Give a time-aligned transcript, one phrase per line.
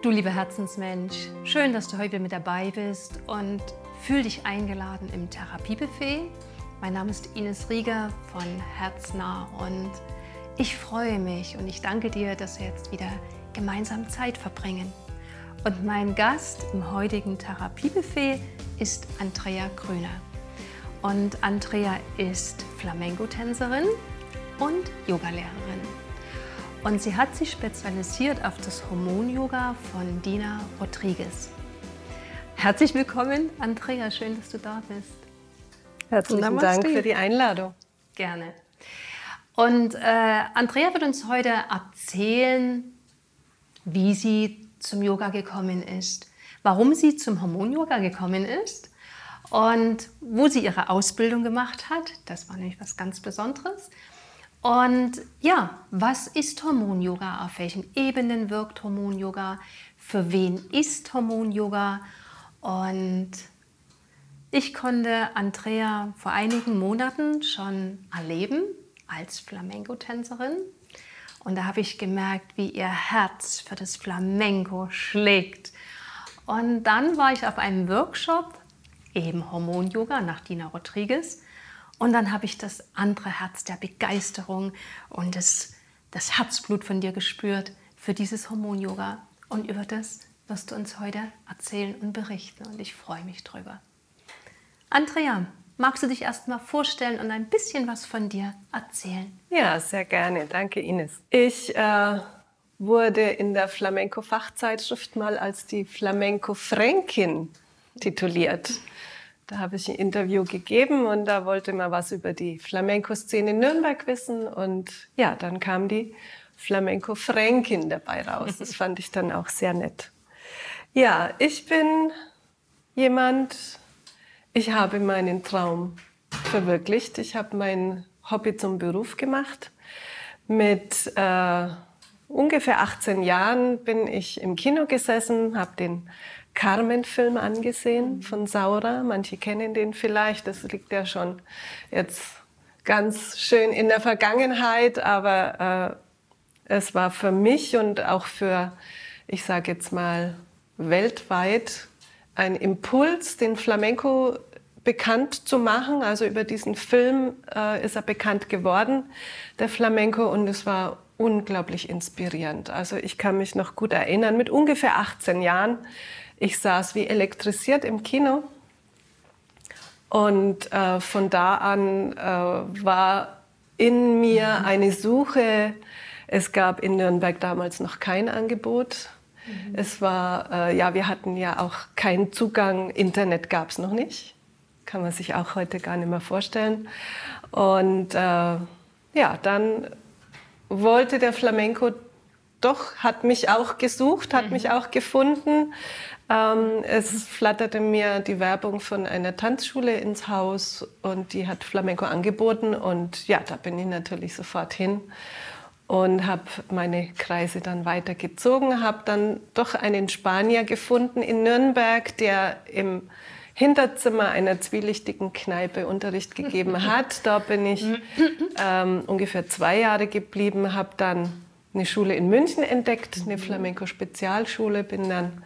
[0.00, 3.60] Du lieber Herzensmensch, schön, dass du heute mit dabei bist und
[4.00, 6.20] fühl dich eingeladen im Therapiebuffet.
[6.80, 8.44] Mein Name ist Ines Rieger von
[8.76, 9.90] Herznah und
[10.56, 13.10] ich freue mich und ich danke dir, dass wir jetzt wieder
[13.54, 14.92] gemeinsam Zeit verbringen.
[15.64, 18.38] Und mein Gast im heutigen Therapiebuffet
[18.78, 20.22] ist Andrea Grüner.
[21.02, 23.86] Und Andrea ist Flamenco-Tänzerin
[24.60, 25.77] und Yogalehrerin.
[26.84, 31.50] Und sie hat sich spezialisiert auf das Hormon-Yoga von Dina Rodriguez.
[32.54, 34.10] Herzlich willkommen, Andrea.
[34.10, 35.10] Schön, dass du da bist.
[36.08, 36.82] Herzlichen Namaste.
[36.82, 37.74] Dank für die Einladung.
[38.14, 38.54] Gerne.
[39.56, 39.98] Und äh,
[40.54, 42.84] Andrea wird uns heute erzählen,
[43.84, 46.30] wie sie zum Yoga gekommen ist,
[46.62, 48.90] warum sie zum Hormon-Yoga gekommen ist
[49.50, 52.12] und wo sie ihre Ausbildung gemacht hat.
[52.26, 53.90] Das war nämlich was ganz Besonderes.
[54.60, 57.44] Und ja, was ist Hormon-Yoga?
[57.46, 59.60] Auf welchen Ebenen wirkt Hormon-Yoga?
[59.96, 62.00] Für wen ist Hormon-Yoga?
[62.60, 63.30] Und
[64.50, 68.62] ich konnte Andrea vor einigen Monaten schon erleben
[69.06, 70.56] als Flamenco-Tänzerin.
[71.44, 75.72] Und da habe ich gemerkt, wie ihr Herz für das Flamenco schlägt.
[76.46, 78.54] Und dann war ich auf einem Workshop,
[79.14, 81.42] eben Hormon-Yoga nach Dina Rodriguez.
[81.98, 84.72] Und dann habe ich das andere Herz der Begeisterung
[85.08, 85.74] und das,
[86.10, 89.18] das Herzblut von dir gespürt für dieses Hormon-Yoga.
[89.48, 92.66] Und über das wirst du uns heute erzählen und berichten.
[92.66, 93.80] Und ich freue mich drüber.
[94.90, 99.38] Andrea, magst du dich erst mal vorstellen und ein bisschen was von dir erzählen?
[99.50, 100.46] Ja, sehr gerne.
[100.46, 101.20] Danke, Ines.
[101.30, 102.20] Ich äh,
[102.78, 107.50] wurde in der Flamenco-Fachzeitschrift mal als die Flamenco-Fränkin
[108.00, 108.70] tituliert.
[109.48, 113.58] Da habe ich ein Interview gegeben und da wollte man was über die Flamenco-Szene in
[113.60, 114.46] Nürnberg wissen.
[114.46, 116.14] Und ja, dann kam die
[116.56, 118.58] Flamenco-Fränkin dabei raus.
[118.58, 120.12] Das fand ich dann auch sehr nett.
[120.92, 122.12] Ja, ich bin
[122.94, 123.56] jemand,
[124.52, 125.96] ich habe meinen Traum
[126.30, 127.16] verwirklicht.
[127.16, 129.70] Ich habe mein Hobby zum Beruf gemacht.
[130.46, 131.68] Mit äh,
[132.28, 136.10] ungefähr 18 Jahren bin ich im Kino gesessen, habe den
[136.58, 139.04] Carmen-Film angesehen von Saura.
[139.04, 140.48] Manche kennen den vielleicht.
[140.48, 141.40] Das liegt ja schon
[141.92, 142.20] jetzt
[142.82, 145.98] ganz schön in der Vergangenheit, aber
[146.66, 148.72] äh, es war für mich und auch für,
[149.28, 150.34] ich sage jetzt mal,
[150.78, 151.86] weltweit
[152.34, 154.36] ein Impuls, den Flamenco
[154.82, 156.02] bekannt zu machen.
[156.02, 159.04] Also über diesen Film äh, ist er bekannt geworden,
[159.60, 162.70] der Flamenco, und es war unglaublich inspirierend.
[162.70, 165.78] Also ich kann mich noch gut erinnern, mit ungefähr 18 Jahren
[166.38, 168.44] ich saß wie elektrisiert im Kino
[170.08, 173.38] und äh, von da an äh, war
[173.76, 175.74] in mir eine Suche.
[176.26, 179.10] Es gab in Nürnberg damals noch kein Angebot.
[179.46, 179.74] Mhm.
[179.74, 184.34] Es war, äh, ja, wir hatten ja auch keinen Zugang, Internet gab es noch nicht.
[184.86, 186.88] Kann man sich auch heute gar nicht mehr vorstellen.
[187.50, 189.86] Und äh, ja, dann
[190.68, 191.90] wollte der Flamenco
[192.60, 194.52] doch, hat mich auch gesucht, hat mhm.
[194.52, 195.72] mich auch gefunden.
[196.30, 202.04] Ähm, es flatterte mir die Werbung von einer Tanzschule ins Haus und die hat Flamenco
[202.04, 205.00] angeboten und ja, da bin ich natürlich sofort hin
[205.86, 212.58] und habe meine Kreise dann weitergezogen, habe dann doch einen Spanier gefunden in Nürnberg, der
[212.70, 213.08] im
[213.54, 217.26] Hinterzimmer einer zwielichtigen Kneipe Unterricht gegeben hat.
[217.26, 217.84] Da bin ich
[218.62, 221.32] ähm, ungefähr zwei Jahre geblieben, habe dann
[221.72, 225.42] eine Schule in München entdeckt, eine Flamenco-Spezialschule, bin dann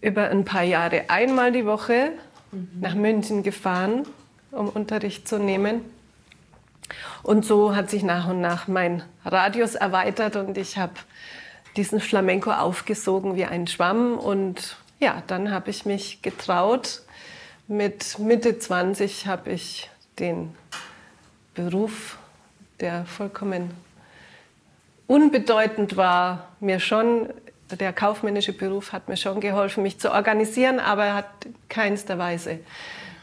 [0.00, 2.12] über ein paar Jahre einmal die Woche
[2.80, 4.06] nach München gefahren,
[4.52, 5.80] um Unterricht zu nehmen.
[7.22, 10.94] Und so hat sich nach und nach mein Radius erweitert und ich habe
[11.76, 14.18] diesen Flamenco aufgesogen wie ein Schwamm.
[14.18, 17.02] Und ja, dann habe ich mich getraut.
[17.66, 20.54] Mit Mitte 20 habe ich den
[21.54, 22.16] Beruf,
[22.80, 23.70] der vollkommen
[25.06, 27.28] unbedeutend war, mir schon
[27.76, 31.26] der kaufmännische Beruf hat mir schon geholfen, mich zu organisieren, aber er hat
[31.68, 32.60] keinster Weise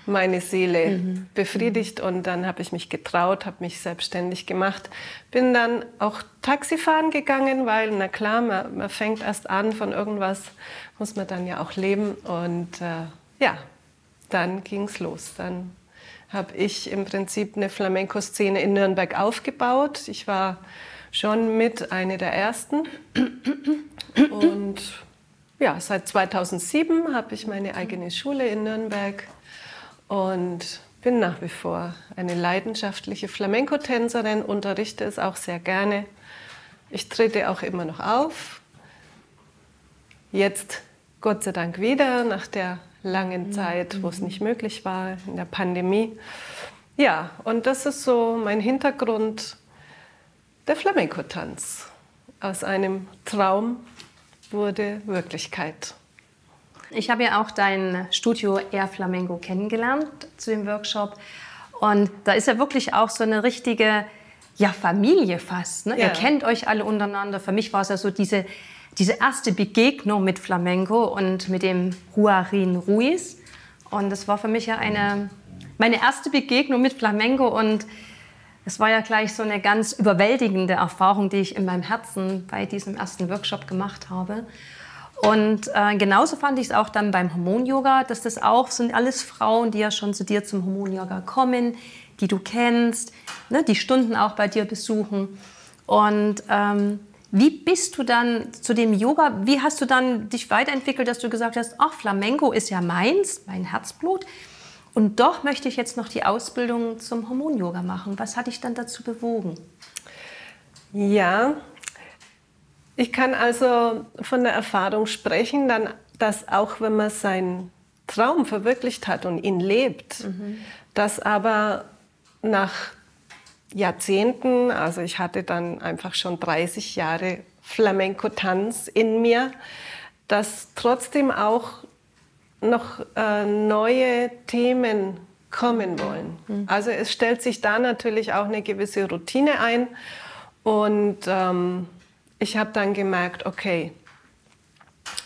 [0.07, 1.27] meine Seele mhm.
[1.33, 4.89] befriedigt und dann habe ich mich getraut, habe mich selbstständig gemacht,
[5.31, 10.43] bin dann auch Taxifahren gegangen, weil na klar, man, man fängt erst an von irgendwas,
[10.99, 13.05] muss man dann ja auch leben und äh,
[13.39, 13.57] ja,
[14.29, 15.33] dann ging es los.
[15.37, 15.71] Dann
[16.29, 20.07] habe ich im Prinzip eine Flamenco-Szene in Nürnberg aufgebaut.
[20.07, 20.57] Ich war
[21.15, 22.83] schon mit einer der ersten.
[24.29, 24.81] Und
[25.59, 29.23] ja, seit 2007 habe ich meine eigene Schule in Nürnberg
[30.09, 36.05] und bin nach wie vor eine leidenschaftliche Flamenco-Tänzerin, unterrichte es auch sehr gerne.
[36.89, 38.61] Ich trete auch immer noch auf.
[40.31, 40.81] jetzt
[41.21, 45.45] Gott sei Dank wieder nach der langen Zeit, wo es nicht möglich war in der
[45.45, 46.19] Pandemie.
[46.97, 49.57] Ja, und das ist so mein Hintergrund,
[50.67, 51.87] der Flamenco-Tanz.
[52.39, 53.77] Aus einem Traum
[54.51, 55.93] wurde Wirklichkeit.
[56.91, 60.07] Ich habe ja auch dein Studio Air Flamenco kennengelernt
[60.37, 61.17] zu dem Workshop.
[61.79, 64.05] Und da ist ja wirklich auch so eine richtige
[64.57, 65.87] ja, Familie fast.
[65.87, 65.99] Ne?
[65.99, 66.05] Ja.
[66.05, 67.39] Ihr kennt euch alle untereinander.
[67.39, 68.45] Für mich war es ja so diese,
[68.97, 73.37] diese erste Begegnung mit Flamenco und mit dem Juarin Ruiz.
[73.89, 75.29] Und das war für mich ja eine,
[75.77, 77.47] meine erste Begegnung mit Flamenco.
[77.47, 77.85] Und
[78.65, 82.65] es war ja gleich so eine ganz überwältigende Erfahrung, die ich in meinem Herzen bei
[82.65, 84.45] diesem ersten Workshop gemacht habe.
[85.21, 89.21] Und äh, genauso fand ich es auch dann beim Hormon-Yoga, dass das auch sind alles
[89.21, 91.75] Frauen, die ja schon zu dir zum Hormon-Yoga kommen,
[92.19, 93.13] die du kennst,
[93.49, 95.37] ne, die Stunden auch bei dir besuchen.
[95.85, 96.99] Und ähm,
[97.31, 99.41] wie bist du dann zu dem Yoga?
[99.43, 103.41] Wie hast du dann dich weiterentwickelt, dass du gesagt hast, ach, Flamenco ist ja meins,
[103.45, 104.25] mein Herzblut.
[104.95, 108.17] Und doch möchte ich jetzt noch die Ausbildung zum Hormon-Yoga machen.
[108.17, 109.55] Was hat dich dann dazu bewogen?
[110.93, 111.55] Ja,
[112.95, 117.71] ich kann also von der Erfahrung sprechen, dann, dass auch wenn man seinen
[118.07, 120.59] Traum verwirklicht hat und ihn lebt, mhm.
[120.93, 121.85] dass aber
[122.41, 122.71] nach
[123.73, 129.51] Jahrzehnten, also ich hatte dann einfach schon 30 Jahre Flamenco-Tanz in mir,
[130.29, 131.84] dass trotzdem auch
[132.65, 135.17] noch äh, neue Themen
[135.51, 136.37] kommen wollen.
[136.47, 136.65] Mhm.
[136.67, 139.87] Also es stellt sich da natürlich auch eine gewisse Routine ein
[140.63, 141.87] und ähm,
[142.39, 143.93] ich habe dann gemerkt, okay,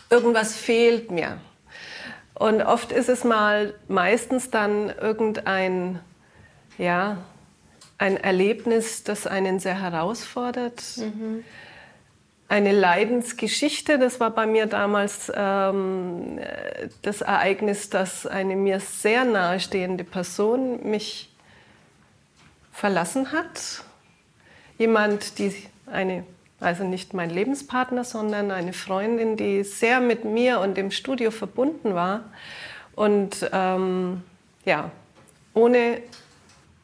[0.09, 1.39] irgendwas fehlt mir.
[2.36, 6.00] Und oft ist es mal meistens dann irgendein,
[6.77, 7.18] ja,
[7.97, 10.81] ein Erlebnis, das einen sehr herausfordert.
[10.97, 11.44] Mhm.
[12.50, 16.40] Eine Leidensgeschichte, das war bei mir damals ähm,
[17.04, 21.30] das Ereignis, dass eine mir sehr nahestehende Person mich
[22.72, 23.84] verlassen hat.
[24.78, 25.54] Jemand, die
[25.86, 26.24] eine
[26.60, 31.96] also nicht mein Lebenspartner, sondern eine Freundin, die sehr mit mir und dem Studio verbunden
[31.96, 32.25] war.
[32.96, 34.24] Und ähm,
[34.66, 34.92] ja,
[35.54, 36.01] ohne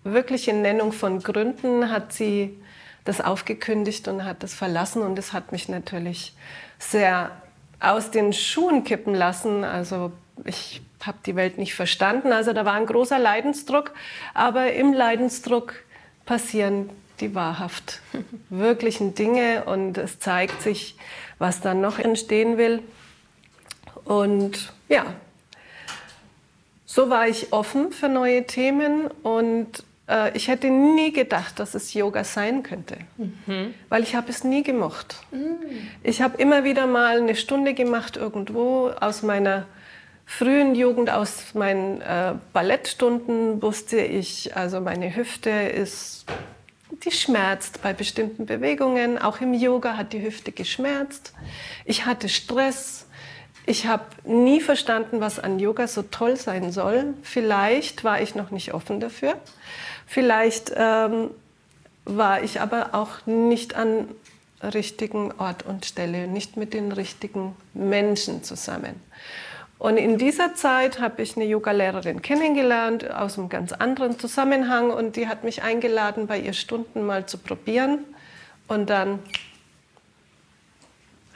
[0.03, 2.57] wirkliche Nennung von Gründen hat sie
[3.05, 5.01] das aufgekündigt und hat das verlassen.
[5.01, 6.33] Und das hat mich natürlich
[6.77, 7.31] sehr
[7.79, 9.63] aus den Schuhen kippen lassen.
[9.63, 10.11] Also
[10.43, 12.33] ich habe die Welt nicht verstanden.
[12.33, 13.93] Also da war ein großer Leidensdruck.
[14.33, 15.75] Aber im Leidensdruck
[16.25, 18.01] passieren die wahrhaft
[18.49, 20.97] wirklichen Dinge und es zeigt sich,
[21.37, 22.81] was dann noch entstehen will.
[24.03, 25.05] Und ja,
[26.85, 31.93] so war ich offen für neue Themen und äh, ich hätte nie gedacht, dass es
[31.93, 33.73] Yoga sein könnte, mhm.
[33.89, 35.17] weil ich habe es nie gemocht.
[35.31, 35.57] Mhm.
[36.03, 39.65] Ich habe immer wieder mal eine Stunde gemacht irgendwo aus meiner
[40.25, 46.25] frühen Jugend, aus meinen äh, Ballettstunden wusste ich, also meine Hüfte ist
[47.03, 49.17] die schmerzt bei bestimmten Bewegungen.
[49.17, 51.33] Auch im Yoga hat die Hüfte geschmerzt.
[51.83, 53.07] Ich hatte Stress.
[53.65, 57.15] Ich habe nie verstanden, was an Yoga so toll sein soll.
[57.23, 59.35] Vielleicht war ich noch nicht offen dafür.
[60.05, 61.31] Vielleicht ähm,
[62.05, 64.07] war ich aber auch nicht an
[64.62, 69.01] richtigen Ort und Stelle, nicht mit den richtigen Menschen zusammen.
[69.77, 75.17] Und in dieser Zeit habe ich eine Yoga-Lehrerin kennengelernt aus einem ganz anderen Zusammenhang und
[75.17, 78.00] die hat mich eingeladen, bei ihr Stunden mal zu probieren.
[78.67, 79.19] Und dann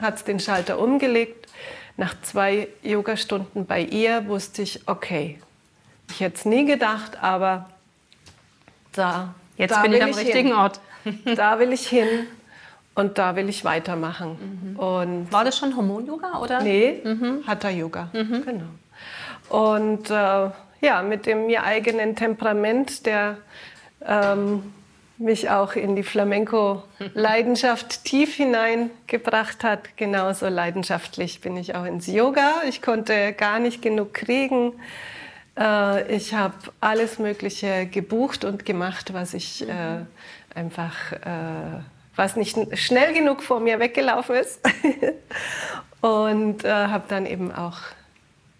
[0.00, 1.48] hat es den Schalter umgelegt.
[1.96, 5.38] Nach zwei Yogastunden bei ihr wusste ich, okay,
[6.08, 7.68] ich hätte es nie gedacht, aber
[8.92, 10.56] da, Jetzt da bin ich am richtigen hin.
[10.56, 10.80] Ort.
[11.36, 12.06] da will ich hin.
[12.94, 14.74] Und da will ich weitermachen.
[14.74, 14.78] Mhm.
[14.78, 16.60] Und War das schon Hormon-Yoga oder?
[16.60, 17.44] Nee, mhm.
[17.46, 18.10] Hatha-Yoga.
[18.12, 18.44] Mhm.
[18.44, 18.64] Genau.
[19.48, 23.36] Und äh, ja, mit dem mir eigenen Temperament, der
[24.04, 24.72] ähm,
[25.18, 29.96] mich auch in die Flamenco-Leidenschaft tief hineingebracht hat.
[29.96, 32.62] Genauso leidenschaftlich bin ich auch ins Yoga.
[32.68, 34.72] Ich konnte gar nicht genug kriegen.
[35.58, 40.04] Äh, ich habe alles Mögliche gebucht und gemacht, was ich äh,
[40.54, 41.80] einfach äh,
[42.16, 44.60] was nicht schnell genug vor mir weggelaufen ist.
[46.00, 47.78] und äh, habe dann eben auch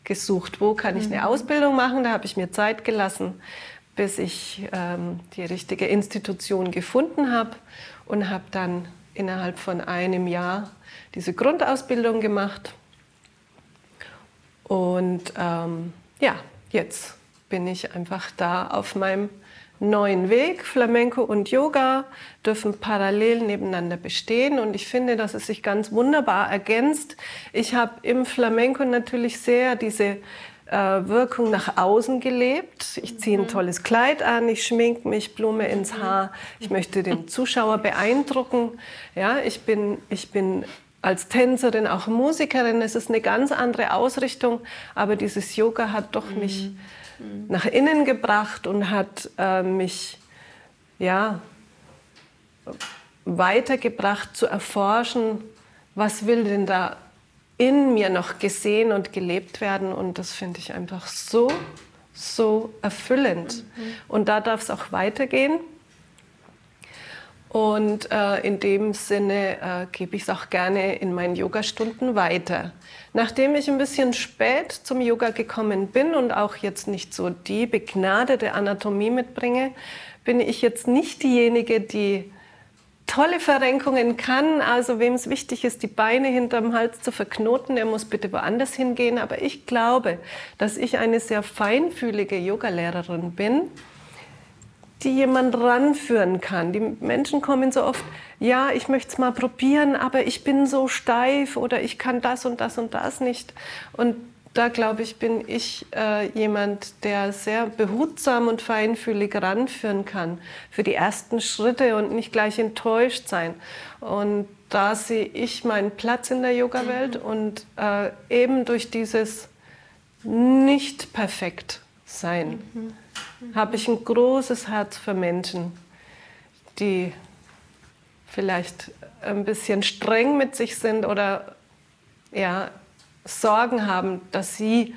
[0.05, 1.25] gesucht, wo kann ich eine mhm.
[1.25, 2.05] Ausbildung machen.
[2.05, 3.41] Da habe ich mir Zeit gelassen,
[3.97, 7.51] bis ich ähm, die richtige Institution gefunden habe
[8.07, 10.71] und habe dann innerhalb von einem Jahr
[11.15, 12.75] diese Grundausbildung gemacht.
[14.65, 16.37] Und ähm, ja,
[16.71, 17.15] jetzt
[17.49, 19.29] bin ich einfach da auf meinem
[19.81, 20.65] neuen Weg.
[20.65, 22.05] Flamenco und Yoga
[22.45, 27.17] dürfen parallel nebeneinander bestehen und ich finde, dass es sich ganz wunderbar ergänzt.
[27.53, 30.19] Ich habe im Flamenco natürlich sehr diese
[30.67, 33.01] äh, Wirkung nach außen gelebt.
[33.03, 33.49] Ich ziehe ein mhm.
[33.49, 36.33] tolles Kleid an, ich schmink mich, Blume ins Haar.
[36.61, 38.79] Ich möchte den Zuschauer beeindrucken.
[39.15, 40.65] Ja, ich bin, ich bin
[41.03, 42.83] als Tänzerin, auch Musikerin.
[42.83, 44.61] Es ist eine ganz andere Ausrichtung,
[44.95, 46.71] aber dieses Yoga hat doch mich
[47.19, 47.47] mhm.
[47.49, 50.19] nach innen gebracht und hat äh, mich
[50.99, 51.41] ja
[53.25, 55.43] weitergebracht zu erforschen,
[55.95, 56.97] was will denn da
[57.57, 59.93] in mir noch gesehen und gelebt werden.
[59.93, 61.51] Und das finde ich einfach so,
[62.15, 63.65] so erfüllend.
[63.77, 63.95] Mhm.
[64.09, 65.61] Und da darf es auch weitergehen.
[67.51, 72.73] Und äh, in dem Sinne äh, gebe ich es auch gerne in meinen Yogastunden weiter.
[73.13, 77.67] Nachdem ich ein bisschen spät zum Yoga gekommen bin und auch jetzt nicht so die
[77.67, 79.73] begnadete Anatomie mitbringe,
[80.25, 82.31] bin ich jetzt nicht diejenige, die
[83.09, 84.61] tolle Verrenkungen kann.
[84.61, 88.75] Also wem es wichtig ist, die Beine hinterm Hals zu verknoten, der muss bitte woanders
[88.75, 89.19] hingehen.
[89.19, 90.19] Aber ich glaube,
[90.57, 93.63] dass ich eine sehr feinfühlige Yogalehrerin bin,
[95.03, 96.73] die jemand ranführen kann.
[96.73, 98.05] Die Menschen kommen so oft,
[98.39, 102.45] ja, ich möchte es mal probieren, aber ich bin so steif oder ich kann das
[102.45, 103.55] und das und das nicht.
[103.93, 104.17] Und
[104.53, 110.39] da glaube ich, bin ich äh, jemand, der sehr behutsam und feinfühlig ranführen kann
[110.71, 113.55] für die ersten Schritte und nicht gleich enttäuscht sein.
[114.01, 117.31] Und da sehe ich meinen Platz in der Yoga-Welt mhm.
[117.31, 119.49] und äh, eben durch dieses
[120.25, 122.93] nicht perfekt sein mhm.
[123.55, 125.73] Habe ich ein großes Herz für Menschen,
[126.79, 127.13] die
[128.27, 128.91] vielleicht
[129.23, 131.57] ein bisschen streng mit sich sind oder
[132.33, 132.71] ja,
[133.25, 134.95] Sorgen haben, dass sie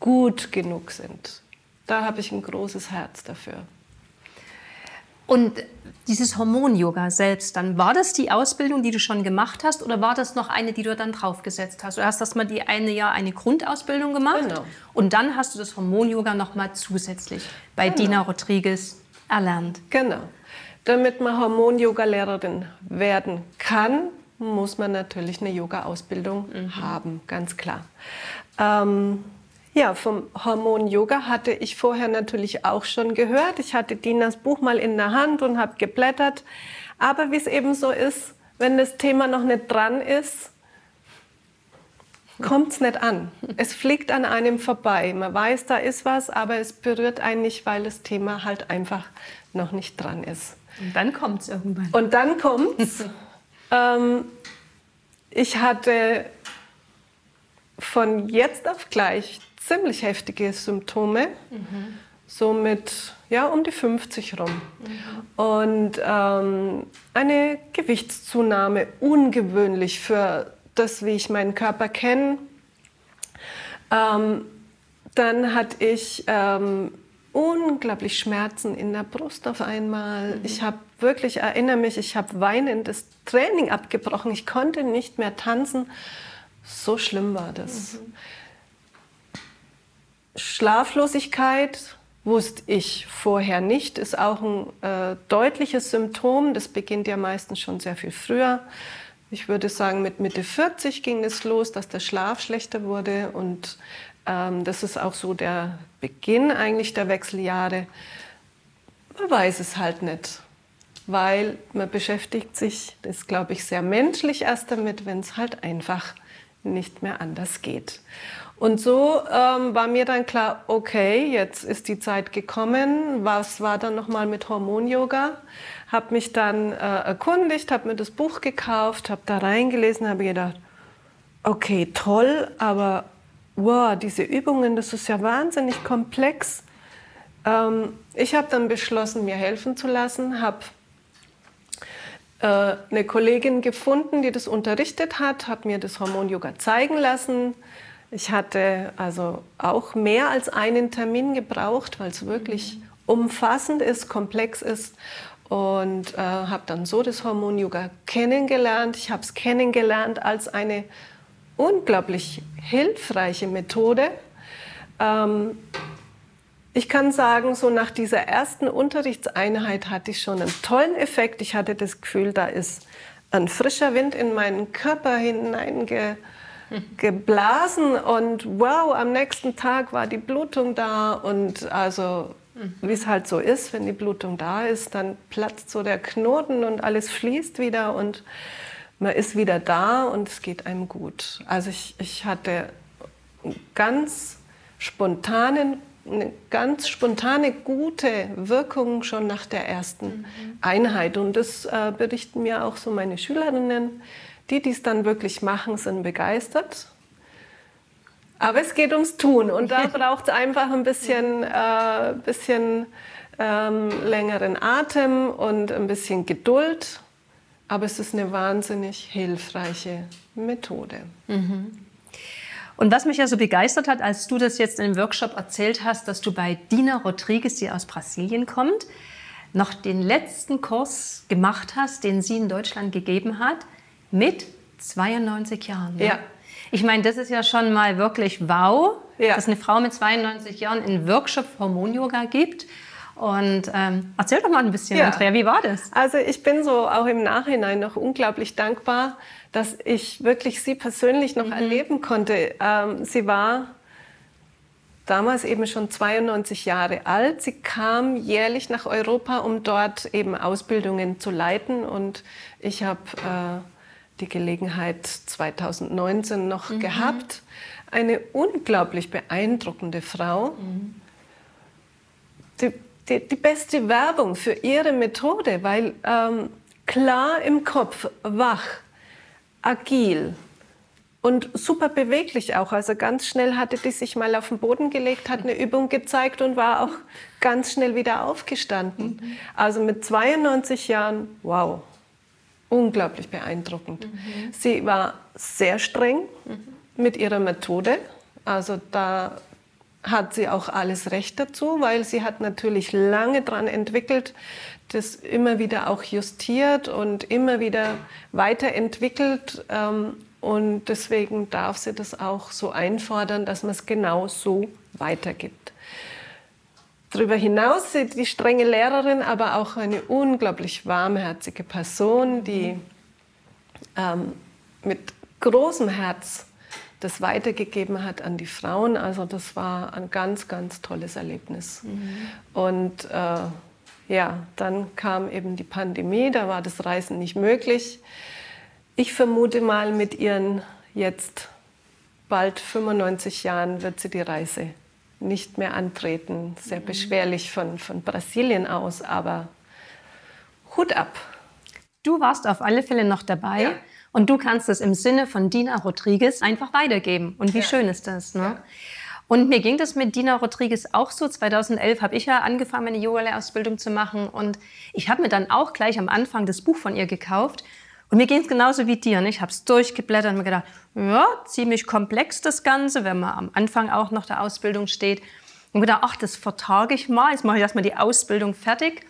[0.00, 1.42] gut genug sind.
[1.86, 3.64] Da habe ich ein großes Herz dafür.
[5.28, 5.62] Und
[6.08, 10.14] dieses Hormon-Yoga selbst, dann war das die Ausbildung, die du schon gemacht hast, oder war
[10.14, 11.98] das noch eine, die du dann draufgesetzt hast?
[11.98, 14.64] Du hast das mal die eine Jahr eine Grundausbildung gemacht genau.
[14.94, 17.96] und dann hast du das Hormon-Yoga noch mal zusätzlich bei genau.
[17.96, 18.96] Dina Rodriguez
[19.28, 19.80] erlernt.
[19.90, 20.20] Genau.
[20.84, 24.08] Damit man Hormon-Yoga-Lehrerin werden kann,
[24.38, 26.76] muss man natürlich eine Yoga-Ausbildung mhm.
[26.76, 27.84] haben, ganz klar.
[28.58, 29.24] Ähm,
[29.78, 33.60] ja, vom Hormon-Yoga hatte ich vorher natürlich auch schon gehört.
[33.60, 36.42] Ich hatte Dinas Buch mal in der Hand und habe geblättert.
[36.98, 40.50] Aber wie es eben so ist, wenn das Thema noch nicht dran ist,
[42.42, 43.30] kommt es nicht an.
[43.56, 45.14] Es fliegt an einem vorbei.
[45.14, 49.04] Man weiß, da ist was, aber es berührt einen nicht, weil das Thema halt einfach
[49.52, 50.56] noch nicht dran ist.
[50.80, 51.88] Und dann kommt es irgendwann.
[51.92, 53.04] Und dann kommt es.
[53.70, 54.24] Ähm,
[55.28, 56.24] ich hatte
[57.78, 61.98] von jetzt auf gleich ziemlich heftige Symptome, mhm.
[62.26, 64.50] so mit ja, um die 50 rum.
[64.50, 65.42] Mhm.
[65.42, 72.38] Und ähm, eine Gewichtszunahme, ungewöhnlich für das, wie ich meinen Körper kenne.
[73.90, 74.46] Ähm,
[75.14, 76.92] dann hatte ich ähm,
[77.32, 80.36] unglaublich Schmerzen in der Brust auf einmal.
[80.36, 80.40] Mhm.
[80.44, 84.32] Ich habe wirklich, erinnere mich, ich habe weinend das Training abgebrochen.
[84.32, 85.90] Ich konnte nicht mehr tanzen.
[86.64, 87.94] So schlimm war das.
[87.94, 88.14] Mhm.
[90.38, 96.54] Schlaflosigkeit wusste ich vorher nicht, ist auch ein äh, deutliches Symptom.
[96.54, 98.60] Das beginnt ja meistens schon sehr viel früher.
[99.30, 103.78] Ich würde sagen, mit Mitte 40 ging es los, dass der Schlaf schlechter wurde und
[104.26, 107.86] ähm, das ist auch so der Beginn eigentlich der Wechseljahre.
[109.18, 110.40] Man weiß es halt nicht,
[111.06, 116.14] weil man beschäftigt sich, das glaube ich, sehr menschlich erst damit, wenn es halt einfach
[116.62, 118.00] nicht mehr anders geht.
[118.56, 123.24] Und so ähm, war mir dann klar, okay, jetzt ist die Zeit gekommen.
[123.24, 125.38] Was war dann nochmal mit Hormon-Yoga?
[125.92, 130.56] Habe mich dann äh, erkundigt, habe mir das Buch gekauft, habe da reingelesen, habe gedacht,
[131.44, 133.04] okay, toll, aber
[133.54, 136.64] wow, diese Übungen, das ist ja wahnsinnig komplex.
[137.44, 140.58] Ähm, ich habe dann beschlossen, mir helfen zu lassen, habe
[142.40, 147.54] eine Kollegin gefunden, die das unterrichtet hat, habe mir das Hormon-Yoga zeigen lassen.
[148.10, 152.82] Ich hatte also auch mehr als einen Termin gebraucht, weil es wirklich mhm.
[153.06, 154.94] umfassend ist, komplex ist
[155.48, 158.96] und äh, habe dann so das Hormon-Yoga kennengelernt.
[158.96, 160.84] Ich habe es kennengelernt als eine
[161.56, 164.10] unglaublich hilfreiche Methode.
[165.00, 165.58] Ähm,
[166.74, 171.42] ich kann sagen, so nach dieser ersten Unterrichtseinheit hatte ich schon einen tollen Effekt.
[171.42, 172.86] Ich hatte das Gefühl, da ist
[173.30, 180.74] ein frischer Wind in meinen Körper hineingeblasen und wow, am nächsten Tag war die Blutung
[180.74, 182.74] da und also mhm.
[182.80, 186.64] wie es halt so ist, wenn die Blutung da ist, dann platzt so der Knoten
[186.64, 188.24] und alles fließt wieder und
[188.98, 191.40] man ist wieder da und es geht einem gut.
[191.46, 192.70] Also ich, ich hatte
[193.74, 194.38] ganz
[194.78, 200.58] spontanen, eine ganz spontane gute Wirkung schon nach der ersten mhm.
[200.60, 201.16] Einheit.
[201.16, 204.02] Und das äh, berichten mir auch so meine Schülerinnen.
[204.50, 206.88] Die, die es dann wirklich machen, sind begeistert.
[208.38, 212.86] Aber es geht ums Tun und da braucht es einfach ein bisschen, äh, bisschen
[213.38, 217.00] ähm, längeren Atem und ein bisschen Geduld.
[217.68, 221.00] Aber es ist eine wahnsinnig hilfreiche Methode.
[221.26, 221.87] Mhm.
[222.78, 226.06] Und was mich ja so begeistert hat, als du das jetzt im Workshop erzählt hast,
[226.06, 228.86] dass du bei Dina Rodriguez, die aus Brasilien kommt,
[229.52, 233.58] noch den letzten Kurs gemacht hast, den sie in Deutschland gegeben hat,
[234.12, 234.46] mit
[234.78, 235.96] 92 Jahren.
[235.96, 236.06] Ne?
[236.06, 236.18] Ja.
[236.70, 239.34] Ich meine, das ist ja schon mal wirklich wow, ja.
[239.34, 242.66] dass eine Frau mit 92 Jahren einen Workshop Hormon-Yoga gibt.
[243.18, 245.06] Und ähm, erzähl doch mal ein bisschen, ja.
[245.06, 245.90] Andrea, wie war das?
[245.92, 249.16] Also ich bin so auch im Nachhinein noch unglaublich dankbar,
[249.50, 251.52] dass ich wirklich sie persönlich noch mhm.
[251.52, 252.54] erleben konnte.
[252.60, 253.74] Ähm, sie war
[255.06, 257.42] damals eben schon 92 Jahre alt.
[257.42, 261.82] Sie kam jährlich nach Europa, um dort eben Ausbildungen zu leiten.
[261.84, 262.22] Und
[262.60, 266.78] ich habe äh, die Gelegenheit 2019 noch mhm.
[266.78, 267.42] gehabt.
[267.90, 270.50] Eine unglaublich beeindruckende Frau.
[270.50, 270.94] Mhm.
[272.60, 272.72] Die,
[273.08, 276.50] die, die, beste Werbung für ihre Methode, weil ähm,
[276.86, 278.64] klar im Kopf, wach,
[279.62, 280.34] agil
[281.20, 282.72] und super beweglich auch.
[282.72, 286.42] Also ganz schnell hatte die sich mal auf den Boden gelegt, hat eine Übung gezeigt
[286.42, 286.92] und war auch
[287.40, 289.18] ganz schnell wieder aufgestanden.
[289.20, 289.36] Mhm.
[289.54, 291.80] Also mit 92 Jahren, wow,
[292.68, 294.06] unglaublich beeindruckend.
[294.06, 294.52] Mhm.
[294.52, 297.02] Sie war sehr streng mhm.
[297.02, 297.98] mit ihrer Methode.
[298.44, 299.36] Also da
[300.10, 304.34] hat sie auch alles Recht dazu, weil sie hat natürlich lange daran entwickelt,
[304.88, 307.94] das immer wieder auch justiert und immer wieder
[308.32, 309.64] weiterentwickelt.
[309.68, 315.72] Ähm, und deswegen darf sie das auch so einfordern, dass man es genau so weitergibt.
[317.10, 322.78] Darüber hinaus ist die strenge Lehrerin aber auch eine unglaublich warmherzige Person, die
[323.96, 324.32] ähm,
[324.84, 325.00] mit
[325.40, 326.47] großem Herz
[327.00, 328.96] das weitergegeben hat an die Frauen.
[328.96, 331.82] Also das war ein ganz, ganz tolles Erlebnis.
[331.84, 332.28] Mhm.
[332.54, 333.38] Und äh,
[334.08, 338.00] ja, dann kam eben die Pandemie, da war das Reisen nicht möglich.
[338.96, 340.62] Ich vermute mal, mit ihren
[340.94, 341.48] jetzt
[342.28, 344.70] bald 95 Jahren wird sie die Reise
[345.20, 346.56] nicht mehr antreten.
[346.60, 346.86] Sehr mhm.
[346.86, 349.48] beschwerlich von, von Brasilien aus, aber
[350.76, 351.12] Hut ab.
[352.02, 353.62] Du warst auf alle Fälle noch dabei.
[353.62, 353.72] Ja.
[354.12, 357.34] Und du kannst es im Sinne von Dina Rodriguez einfach weitergeben.
[357.38, 357.64] Und wie ja.
[357.64, 358.34] schön ist das?
[358.34, 358.42] Ne?
[358.42, 358.62] Ja.
[359.28, 361.28] Und mir ging das mit Dina Rodriguez auch so.
[361.28, 364.26] 2011 habe ich ja angefangen, meine Yoga-Lehrausbildung zu machen.
[364.26, 364.58] Und
[364.94, 367.62] ich habe mir dann auch gleich am Anfang das Buch von ihr gekauft.
[368.10, 369.20] Und mir ging es genauso wie dir.
[369.20, 369.28] Ne?
[369.28, 373.50] Ich habe es durchgeblättert und mir gedacht, ja, ziemlich komplex das Ganze, wenn man am
[373.52, 375.22] Anfang auch noch der Ausbildung steht.
[375.72, 377.30] Und gedacht, ach, das vertage ich mal.
[377.30, 379.04] Jetzt mache ich erstmal die Ausbildung fertig.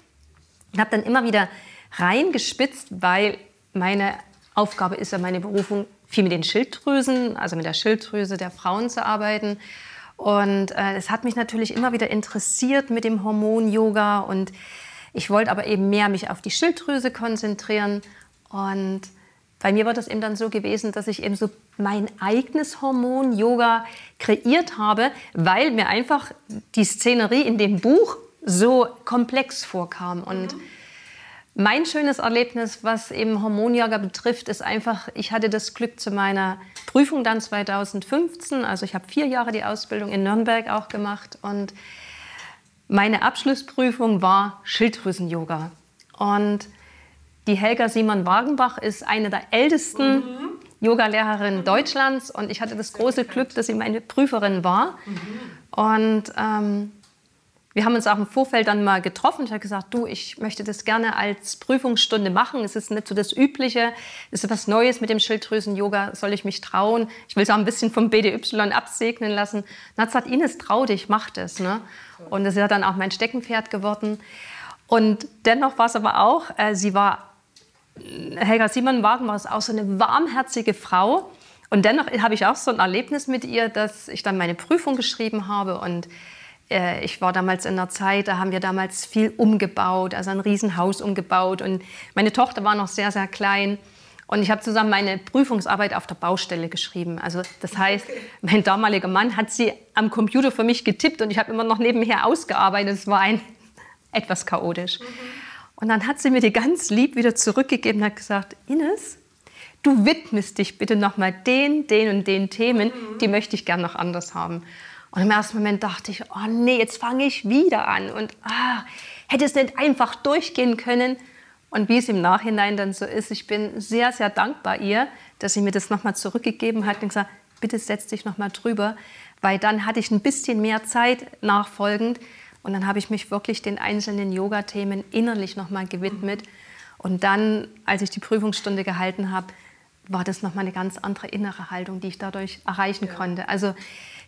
[0.72, 1.48] Und habe dann immer wieder
[1.96, 3.38] reingespitzt, weil
[3.72, 4.14] meine
[4.58, 8.90] Aufgabe ist ja meine Berufung, viel mit den Schilddrüsen, also mit der Schilddrüse der Frauen
[8.90, 9.58] zu arbeiten.
[10.16, 14.52] Und äh, es hat mich natürlich immer wieder interessiert mit dem Hormon-Yoga und
[15.12, 18.02] ich wollte aber eben mehr mich auf die Schilddrüse konzentrieren.
[18.50, 19.02] Und
[19.60, 23.84] bei mir war das eben dann so gewesen, dass ich eben so mein eigenes Hormon-Yoga
[24.18, 26.32] kreiert habe, weil mir einfach
[26.74, 30.24] die Szenerie in dem Buch so komplex vorkam.
[30.24, 30.60] Und mhm.
[31.60, 36.58] Mein schönes Erlebnis, was eben Hormonjager betrifft, ist einfach, ich hatte das Glück zu meiner
[36.86, 41.74] Prüfung dann 2015, also ich habe vier Jahre die Ausbildung in Nürnberg auch gemacht und
[42.86, 45.72] meine Abschlussprüfung war Schilddrüsen-Yoga.
[46.16, 46.68] Und
[47.48, 50.48] die Helga Simon-Wagenbach ist eine der ältesten mhm.
[50.80, 54.96] Yoga-Lehrerinnen Deutschlands und ich hatte das große Glück, dass sie meine Prüferin war.
[55.06, 55.20] Mhm.
[55.72, 56.92] Und ähm,
[57.78, 59.44] wir haben uns auch im Vorfeld dann mal getroffen.
[59.44, 62.64] Ich habe gesagt, du, ich möchte das gerne als Prüfungsstunde machen.
[62.64, 63.92] Es ist nicht so das Übliche.
[64.32, 66.16] Es ist was Neues mit dem Schilddrüsen-Yoga.
[66.16, 67.08] Soll ich mich trauen?
[67.28, 69.62] Ich will es auch ein bisschen vom BDY absegnen lassen.
[69.94, 71.60] Dann hat gesagt, Ines, trau dich, mach das.
[71.60, 71.80] Ne?
[72.30, 74.18] Und das ist dann auch mein Steckenpferd geworden.
[74.88, 77.32] Und dennoch war es aber auch, äh, sie war,
[78.34, 81.30] Helga Simon-Wagen war auch so eine warmherzige Frau.
[81.70, 84.96] Und dennoch habe ich auch so ein Erlebnis mit ihr, dass ich dann meine Prüfung
[84.96, 86.08] geschrieben habe und
[86.68, 91.00] ich war damals in einer Zeit, da haben wir damals viel umgebaut, also ein Riesenhaus
[91.00, 91.62] umgebaut.
[91.62, 91.82] Und
[92.14, 93.78] meine Tochter war noch sehr, sehr klein.
[94.26, 97.18] Und ich habe zusammen meine Prüfungsarbeit auf der Baustelle geschrieben.
[97.18, 98.06] Also das heißt,
[98.42, 101.78] mein damaliger Mann hat sie am Computer für mich getippt und ich habe immer noch
[101.78, 102.92] nebenher ausgearbeitet.
[102.92, 103.40] Es war ein
[104.12, 105.00] etwas chaotisch.
[105.00, 105.04] Mhm.
[105.76, 109.16] Und dann hat sie mir die ganz lieb wieder zurückgegeben und hat gesagt, Ines,
[109.82, 113.18] du widmest dich bitte noch mal den, den und den Themen, mhm.
[113.20, 114.62] die möchte ich gern noch anders haben.
[115.10, 118.84] Und im ersten Moment dachte ich, oh nee, jetzt fange ich wieder an und ah,
[119.28, 121.16] hätte es nicht einfach durchgehen können.
[121.70, 125.54] Und wie es im Nachhinein dann so ist, ich bin sehr, sehr dankbar ihr, dass
[125.54, 128.96] sie mir das nochmal zurückgegeben hat und gesagt, bitte setz dich nochmal drüber,
[129.40, 132.20] weil dann hatte ich ein bisschen mehr Zeit nachfolgend
[132.62, 136.42] und dann habe ich mich wirklich den einzelnen Yoga-Themen innerlich nochmal gewidmet.
[136.98, 139.46] Und dann, als ich die Prüfungsstunde gehalten habe,
[140.08, 143.14] war das nochmal eine ganz andere innere Haltung, die ich dadurch erreichen ja.
[143.14, 143.48] konnte.
[143.48, 143.74] Also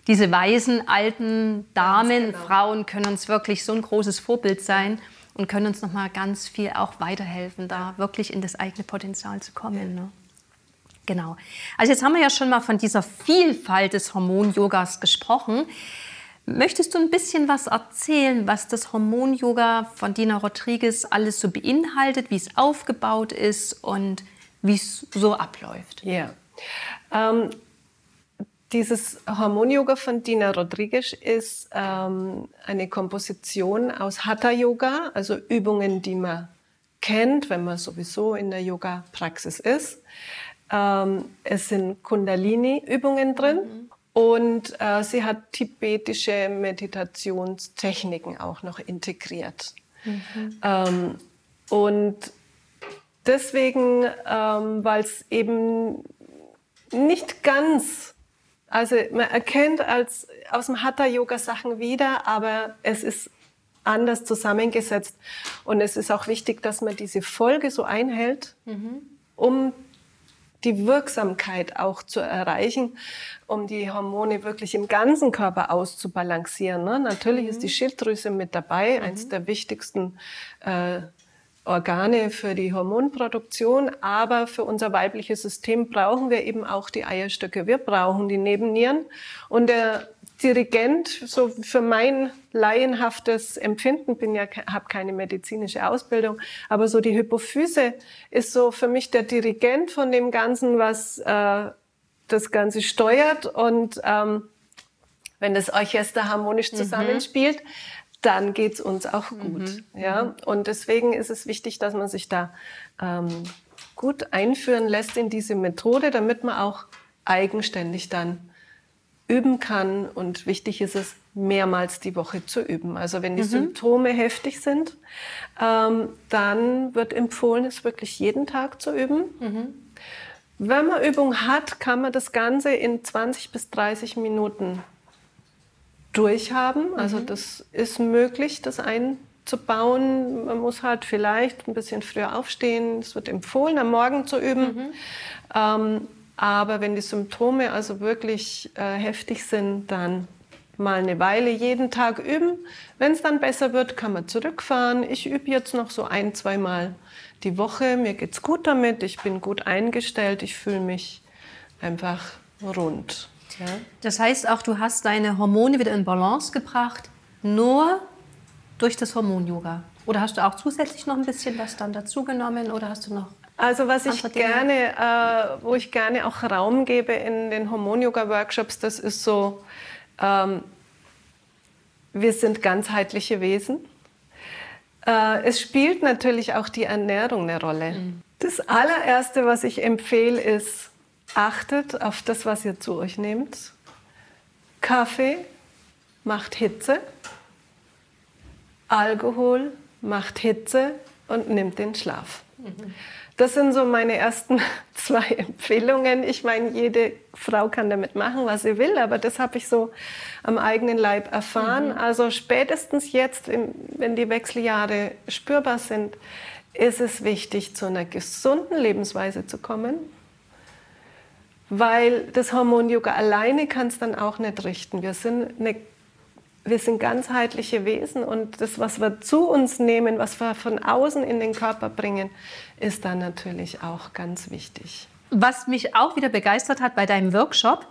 [0.07, 2.39] diese weisen, alten Damen, genau.
[2.39, 4.99] Frauen können uns wirklich so ein großes Vorbild sein
[5.35, 9.41] und können uns noch mal ganz viel auch weiterhelfen, da wirklich in das eigene Potenzial
[9.41, 9.95] zu kommen.
[9.95, 10.11] Ne?
[11.07, 11.37] Genau.
[11.77, 15.67] Also jetzt haben wir ja schon mal von dieser Vielfalt des Hormon-Yogas gesprochen.
[16.47, 22.31] Möchtest du ein bisschen was erzählen, was das Hormon-Yoga von Dina Rodriguez alles so beinhaltet,
[22.31, 24.25] wie es aufgebaut ist und
[24.63, 26.03] wie es so abläuft?
[26.05, 26.35] Ja.
[27.13, 27.51] Ähm,
[28.73, 36.49] dieses Hormon-Yoga von Dina Rodriguez ist ähm, eine Komposition aus Hatha-Yoga, also Übungen, die man
[37.01, 40.03] kennt, wenn man sowieso in der Yoga-Praxis ist.
[40.71, 43.91] Ähm, es sind Kundalini-Übungen drin mhm.
[44.13, 49.75] und äh, sie hat tibetische Meditationstechniken auch noch integriert.
[50.05, 50.61] Mhm.
[50.63, 51.17] Ähm,
[51.71, 52.33] und
[53.27, 56.05] deswegen, ähm, weil es eben
[56.93, 58.15] nicht ganz
[58.71, 63.29] also man erkennt als, aus dem Hatha-Yoga Sachen wieder, aber es ist
[63.83, 65.19] anders zusammengesetzt.
[65.65, 69.03] Und es ist auch wichtig, dass man diese Folge so einhält, mhm.
[69.35, 69.73] um
[70.63, 72.97] die Wirksamkeit auch zu erreichen,
[73.47, 76.85] um die Hormone wirklich im ganzen Körper auszubalancieren.
[76.85, 77.01] Ne?
[77.01, 77.51] Natürlich mhm.
[77.51, 79.05] ist die Schilddrüse mit dabei, mhm.
[79.05, 80.19] eins der wichtigsten
[80.61, 81.01] äh,
[81.65, 87.67] Organe für die Hormonproduktion, aber für unser weibliches System brauchen wir eben auch die Eierstöcke.
[87.67, 89.05] Wir brauchen die Nebennieren.
[89.49, 90.09] Und der
[90.43, 97.15] Dirigent, so für mein laienhaftes Empfinden, bin ja, habe keine medizinische Ausbildung, aber so die
[97.15, 97.93] Hypophyse
[98.31, 101.71] ist so für mich der Dirigent von dem Ganzen, was äh,
[102.29, 104.45] das Ganze steuert und ähm,
[105.41, 106.77] wenn das Orchester harmonisch mhm.
[106.77, 107.69] zusammenspielt, mhm
[108.23, 109.63] dann geht's uns auch gut.
[109.63, 109.85] Mhm.
[109.95, 110.35] Ja?
[110.45, 112.53] Und deswegen ist es wichtig, dass man sich da
[113.01, 113.45] ähm,
[113.97, 116.87] gut einführen lässt in diese Methode, damit man auch
[117.25, 118.51] eigenständig dann
[119.29, 120.09] üben kann.
[120.09, 122.97] Und wichtig ist es, mehrmals die Woche zu üben.
[122.97, 123.49] Also wenn die mhm.
[123.49, 124.97] Symptome heftig sind,
[125.61, 129.25] ähm, dann wird empfohlen, es wirklich jeden Tag zu üben.
[129.39, 129.75] Mhm.
[130.59, 134.83] Wenn man Übung hat, kann man das Ganze in 20 bis 30 Minuten
[136.13, 136.95] durchhaben.
[136.97, 137.27] Also mhm.
[137.27, 140.47] das ist möglich, das einzubauen.
[140.47, 142.99] Man muss halt vielleicht ein bisschen früher aufstehen.
[143.01, 144.75] Es wird empfohlen, am Morgen zu üben.
[144.75, 144.93] Mhm.
[145.55, 150.27] Ähm, aber wenn die Symptome also wirklich äh, heftig sind, dann
[150.79, 152.59] mal eine Weile jeden Tag üben.
[152.99, 155.09] Wenn es dann besser wird, kann man zurückfahren.
[155.09, 156.95] Ich übe jetzt noch so ein, zweimal
[157.45, 157.97] die Woche.
[157.99, 159.03] Mir geht's gut damit.
[159.03, 160.43] Ich bin gut eingestellt.
[160.43, 161.21] Ich fühle mich
[161.83, 163.29] einfach rund.
[163.59, 163.67] Ja.
[164.01, 167.11] Das heißt auch, du hast deine Hormone wieder in Balance gebracht,
[167.43, 168.01] nur
[168.79, 169.83] durch das Hormon-Yoga.
[170.07, 173.29] Oder hast du auch zusätzlich noch ein bisschen was dann dazugenommen oder hast du noch
[173.61, 178.99] also was ich gerne, äh, wo ich gerne auch Raum gebe in den Hormon-Yoga-Workshops, das
[178.99, 179.63] ist so,
[180.19, 180.63] ähm,
[182.15, 183.87] wir sind ganzheitliche Wesen.
[185.07, 187.93] Äh, es spielt natürlich auch die Ernährung eine Rolle.
[187.93, 188.23] Mhm.
[188.39, 190.90] Das allererste, was ich empfehle, ist
[191.35, 193.73] achtet auf das, was ihr zu euch nehmt.
[194.81, 195.39] Kaffee
[196.25, 197.01] macht Hitze,
[198.89, 200.93] Alkohol macht Hitze
[201.29, 202.43] und nimmt den Schlaf.
[203.37, 204.61] Das sind so meine ersten
[204.95, 206.25] zwei Empfehlungen.
[206.25, 209.93] Ich meine, jede Frau kann damit machen, was sie will, aber das habe ich so
[210.43, 211.91] am eigenen Leib erfahren.
[211.91, 211.99] Mhm.
[211.99, 216.17] Also spätestens jetzt, wenn die Wechseljahre spürbar sind,
[216.75, 219.95] ist es wichtig, zu einer gesunden Lebensweise zu kommen
[221.71, 225.03] weil das Hormon-Yoga alleine kann es dann auch nicht richten.
[225.03, 225.77] Wir sind, eine,
[226.65, 231.23] wir sind ganzheitliche Wesen und das, was wir zu uns nehmen, was wir von außen
[231.23, 232.29] in den Körper bringen,
[232.81, 235.07] ist dann natürlich auch ganz wichtig.
[235.31, 237.87] Was mich auch wieder begeistert hat bei deinem Workshop,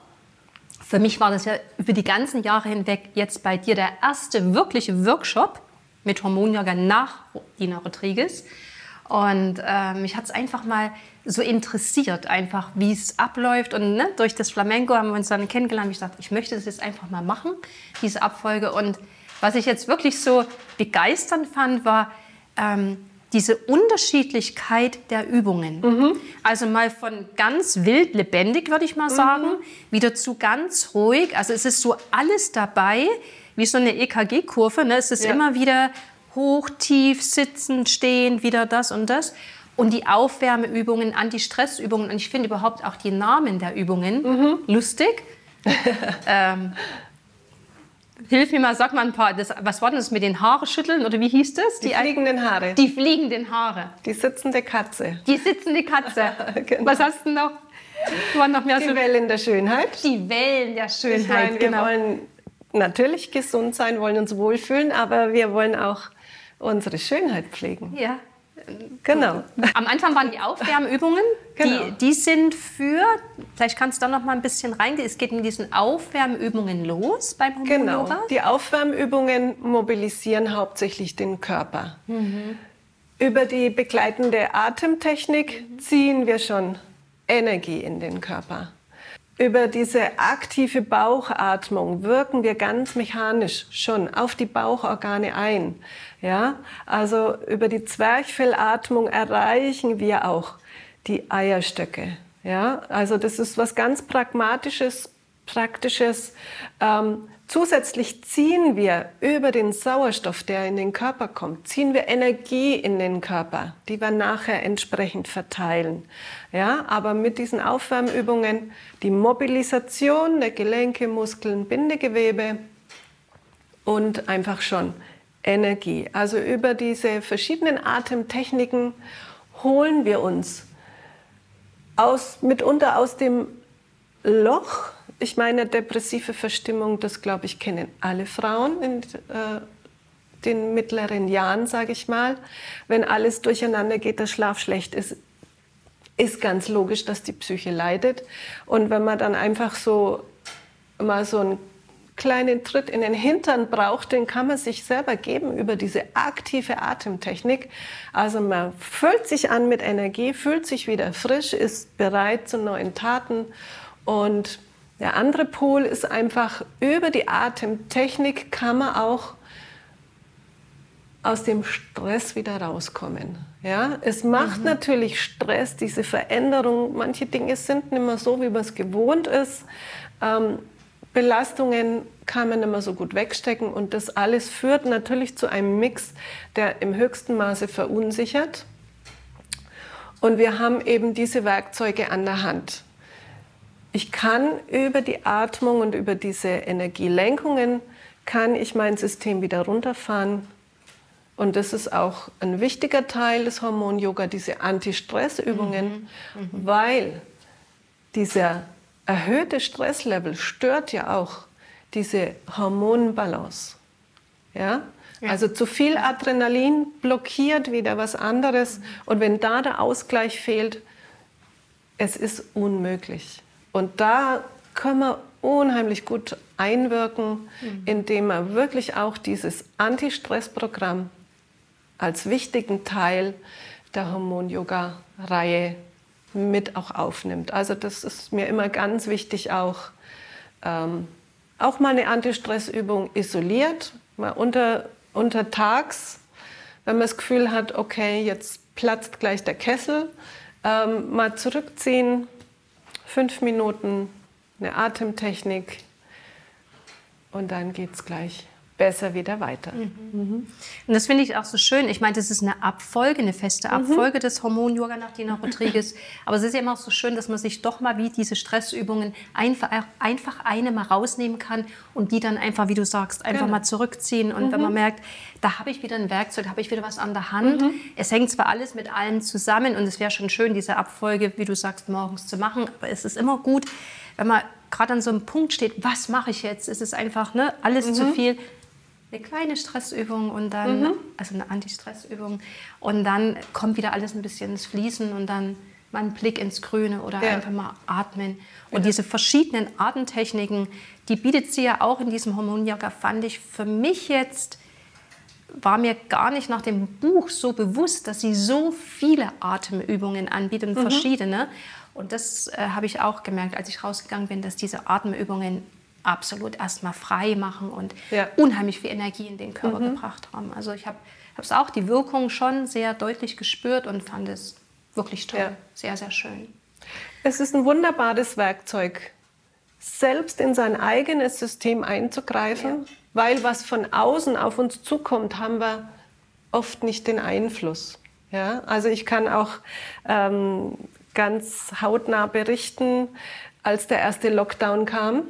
[0.85, 4.53] für mich war das ja über die ganzen Jahre hinweg jetzt bei dir der erste
[4.53, 5.61] wirkliche Workshop
[6.03, 7.19] mit Hormon-Yoga nach
[7.59, 8.43] Dina Rodriguez.
[9.09, 10.91] Und äh, mich hat es einfach mal
[11.25, 13.73] so interessiert, einfach wie es abläuft.
[13.73, 15.91] Und ne, durch das Flamenco haben wir uns dann kennengelernt.
[15.91, 17.53] Ich dachte, ich möchte das jetzt einfach mal machen,
[18.03, 18.71] diese Abfolge.
[18.71, 18.99] Und
[19.41, 20.45] was ich jetzt wirklich so
[20.77, 22.11] begeisternd fand, war
[22.55, 22.97] ähm,
[23.33, 25.81] diese Unterschiedlichkeit der Übungen.
[25.81, 26.19] Mhm.
[26.43, 29.91] Also mal von ganz wild lebendig, würde ich mal sagen, mhm.
[29.91, 31.35] wieder zu ganz ruhig.
[31.35, 33.07] Also es ist so alles dabei,
[33.55, 34.85] wie so eine EKG-Kurve.
[34.85, 34.97] Ne?
[34.97, 35.31] Es ist ja.
[35.31, 35.91] immer wieder
[36.39, 39.35] hoch, tief, sitzen, stehen, wieder das und das.
[39.75, 44.59] Und die Aufwärmeübungen, Anti-Stress-Übungen und ich finde überhaupt auch die Namen der Übungen mhm.
[44.67, 45.23] lustig.
[46.27, 46.73] ähm,
[48.29, 49.33] hilf mir mal, sag mal ein paar.
[49.33, 51.79] Das, was war denn das mit den Haare schütteln oder wie hieß das?
[51.81, 52.73] Die, die fliegenden Haare.
[52.73, 53.89] Die fliegenden Haare.
[54.05, 55.19] Die sitzende Katze.
[55.27, 56.31] Die sitzende Katze.
[56.65, 56.85] genau.
[56.85, 57.51] Was hast du noch?
[58.35, 59.89] War noch mehr die so Wellen der Schönheit.
[60.03, 61.19] Die Wellen der Schönheit.
[61.19, 61.83] Ich meine, wir genau.
[61.83, 62.19] wollen
[62.71, 66.03] natürlich gesund sein, wollen uns wohlfühlen, aber wir wollen auch
[66.59, 67.95] unsere Schönheit pflegen.
[67.97, 68.19] Ja.
[69.03, 69.43] Genau.
[69.73, 71.23] Am Anfang waren die Aufwärmübungen.
[71.55, 71.85] Genau.
[71.85, 73.03] Die, die sind für,
[73.55, 75.05] vielleicht kannst du da noch mal ein bisschen reingehen.
[75.05, 78.03] Es geht mit diesen Aufwärmübungen los beim Hormon Genau.
[78.03, 78.21] Yoga.
[78.29, 81.97] Die Aufwärmübungen mobilisieren hauptsächlich den Körper.
[82.07, 82.57] Mhm.
[83.17, 85.79] Über die begleitende Atemtechnik mhm.
[85.79, 86.77] ziehen wir schon
[87.27, 88.71] Energie in den Körper.
[89.39, 95.75] Über diese aktive Bauchatmung wirken wir ganz mechanisch schon auf die Bauchorgane ein.
[96.21, 100.55] Ja, also über die Zwerchfellatmung erreichen wir auch
[101.07, 102.17] die Eierstöcke.
[102.43, 105.09] Ja, also das ist was ganz Pragmatisches,
[105.45, 106.33] Praktisches.
[106.81, 112.75] Ähm, Zusätzlich ziehen wir über den Sauerstoff, der in den Körper kommt, ziehen wir Energie
[112.75, 116.05] in den Körper, die wir nachher entsprechend verteilen.
[116.51, 122.59] Ja, aber mit diesen Aufwärmübungen die Mobilisation der Gelenke, Muskeln, Bindegewebe
[123.83, 124.93] und einfach schon
[125.43, 126.07] Energie.
[126.13, 128.93] Also über diese verschiedenen Atemtechniken
[129.63, 130.67] holen wir uns
[131.95, 133.47] aus, mitunter aus dem
[134.21, 139.61] Loch, ich meine, depressive Verstimmung, das glaube ich, kennen alle Frauen in äh,
[140.45, 142.37] den mittleren Jahren, sage ich mal.
[142.87, 145.17] Wenn alles durcheinander geht, der Schlaf schlecht ist,
[146.17, 148.23] ist ganz logisch, dass die Psyche leidet.
[148.65, 150.23] Und wenn man dann einfach so
[150.97, 151.59] mal so einen
[152.17, 156.81] kleinen Tritt in den Hintern braucht, den kann man sich selber geben über diese aktive
[156.81, 157.69] Atemtechnik.
[158.11, 162.93] Also man füllt sich an mit Energie, fühlt sich wieder frisch, ist bereit zu neuen
[162.93, 163.45] Taten
[164.03, 164.59] und
[164.99, 169.35] der andere Pol ist einfach, über die Atemtechnik kann man auch
[171.23, 173.37] aus dem Stress wieder rauskommen.
[173.61, 174.65] Ja, es macht mhm.
[174.65, 176.95] natürlich Stress, diese Veränderung.
[176.95, 179.65] Manche Dinge sind nicht mehr so, wie man es gewohnt ist.
[180.21, 180.59] Ähm,
[181.13, 185.79] Belastungen kann man nicht mehr so gut wegstecken und das alles führt natürlich zu einem
[185.79, 186.13] Mix,
[186.55, 188.65] der im höchsten Maße verunsichert.
[190.21, 192.83] Und wir haben eben diese Werkzeuge an der Hand.
[193.91, 197.81] Ich kann über die Atmung und über diese Energielenkungen,
[198.25, 200.47] kann ich mein System wieder runterfahren.
[201.35, 206.41] Und das ist auch ein wichtiger Teil des Hormon-Yoga, diese Anti-Stress-Übungen, mhm.
[206.41, 206.49] mhm.
[206.51, 207.21] weil
[208.13, 208.63] dieser
[209.05, 211.45] erhöhte Stresslevel stört ja auch
[211.95, 213.77] diese Hormonbalance.
[214.53, 214.83] Ja?
[215.21, 215.29] ja?
[215.29, 218.81] Also zu viel Adrenalin blockiert wieder was anderes.
[219.05, 220.83] Und wenn da der Ausgleich fehlt,
[221.97, 223.41] es ist unmöglich.
[223.71, 227.81] Und da können wir unheimlich gut einwirken, mhm.
[227.85, 231.09] indem wir wirklich auch dieses Anti-Stress-Programm
[231.97, 233.33] als wichtigen Teil
[233.93, 235.75] der Hormon-Yoga-Reihe
[236.33, 237.53] mit auch aufnimmt.
[237.53, 239.89] Also das ist mir immer ganz wichtig, auch,
[240.63, 241.07] ähm,
[241.57, 246.19] auch mal eine Anti-Stress-Übung isoliert, mal unter, untertags,
[246.85, 250.09] wenn man das Gefühl hat, okay, jetzt platzt gleich der Kessel,
[250.63, 252.27] ähm, mal zurückziehen,
[253.09, 254.07] fünf Minuten
[254.59, 255.79] eine Atemtechnik
[257.31, 258.45] und dann geht es gleich
[258.79, 259.71] besser wieder weiter.
[259.73, 259.91] Mhm.
[260.11, 260.47] Mhm.
[260.87, 261.87] Und das finde ich auch so schön.
[261.87, 263.73] Ich meine, das ist eine Abfolge, eine feste mhm.
[263.75, 264.21] Abfolge mhm.
[264.21, 265.93] des Hormon-Yoga nach Dina Rodriguez.
[266.25, 268.35] Aber es ist ja immer auch so schön, dass man sich doch mal wie diese
[268.35, 273.41] Stressübungen einfach, einfach eine mal rausnehmen kann und die dann einfach, wie du sagst, einfach
[273.41, 273.51] genau.
[273.51, 274.31] mal zurückziehen.
[274.31, 274.75] Und wenn man mhm.
[274.75, 275.03] merkt,
[275.41, 277.61] da habe ich wieder ein Werkzeug, habe ich wieder was an der Hand.
[277.61, 277.73] Mhm.
[277.97, 281.45] Es hängt zwar alles mit allen zusammen und es wäre schon schön, diese Abfolge, wie
[281.45, 282.69] du sagst, morgens zu machen.
[282.79, 283.65] Aber es ist immer gut,
[284.15, 286.69] wenn man gerade an so einem Punkt steht, was mache ich jetzt?
[286.69, 288.37] Es ist einfach ne, alles zu viel
[289.11, 290.93] eine kleine Stressübung und dann, mhm.
[291.17, 292.39] also eine Anti-Stressübung.
[292.79, 295.55] Und dann kommt wieder alles ein bisschen ins Fließen und dann
[295.91, 297.31] mal einen Blick ins Grüne oder ja.
[297.31, 298.39] einfach mal atmen.
[298.69, 298.87] Und ja.
[298.87, 300.67] diese verschiedenen Atemtechniken,
[301.07, 304.59] die bietet sie ja auch in diesem Hormon-Yoga, fand ich für mich jetzt
[305.61, 310.75] war mir gar nicht nach dem Buch so bewusst, dass sie so viele Atemübungen anbietet,
[310.75, 310.81] mhm.
[310.81, 311.47] verschiedene.
[311.93, 315.63] Und das äh, habe ich auch gemerkt, als ich rausgegangen bin, dass diese Atemübungen
[316.03, 318.27] absolut erstmal frei machen und ja.
[318.37, 319.95] unheimlich viel Energie in den Körper mhm.
[319.95, 320.53] gebracht haben.
[320.53, 320.97] Also ich habe
[321.37, 324.55] es auch die Wirkung schon sehr deutlich gespürt und fand es
[324.95, 325.39] wirklich toll.
[325.39, 325.51] Ja.
[325.73, 326.53] Sehr, sehr schön.
[327.23, 329.11] Es ist ein wunderbares Werkzeug,
[329.79, 332.91] selbst in sein eigenes System einzugreifen, ja.
[333.13, 335.89] weil was von außen auf uns zukommt, haben wir
[336.51, 337.99] oft nicht den Einfluss.
[338.31, 339.51] Ja, also ich kann auch
[340.07, 340.77] ähm,
[341.13, 343.07] ganz hautnah berichten,
[343.63, 345.23] als der erste Lockdown kam,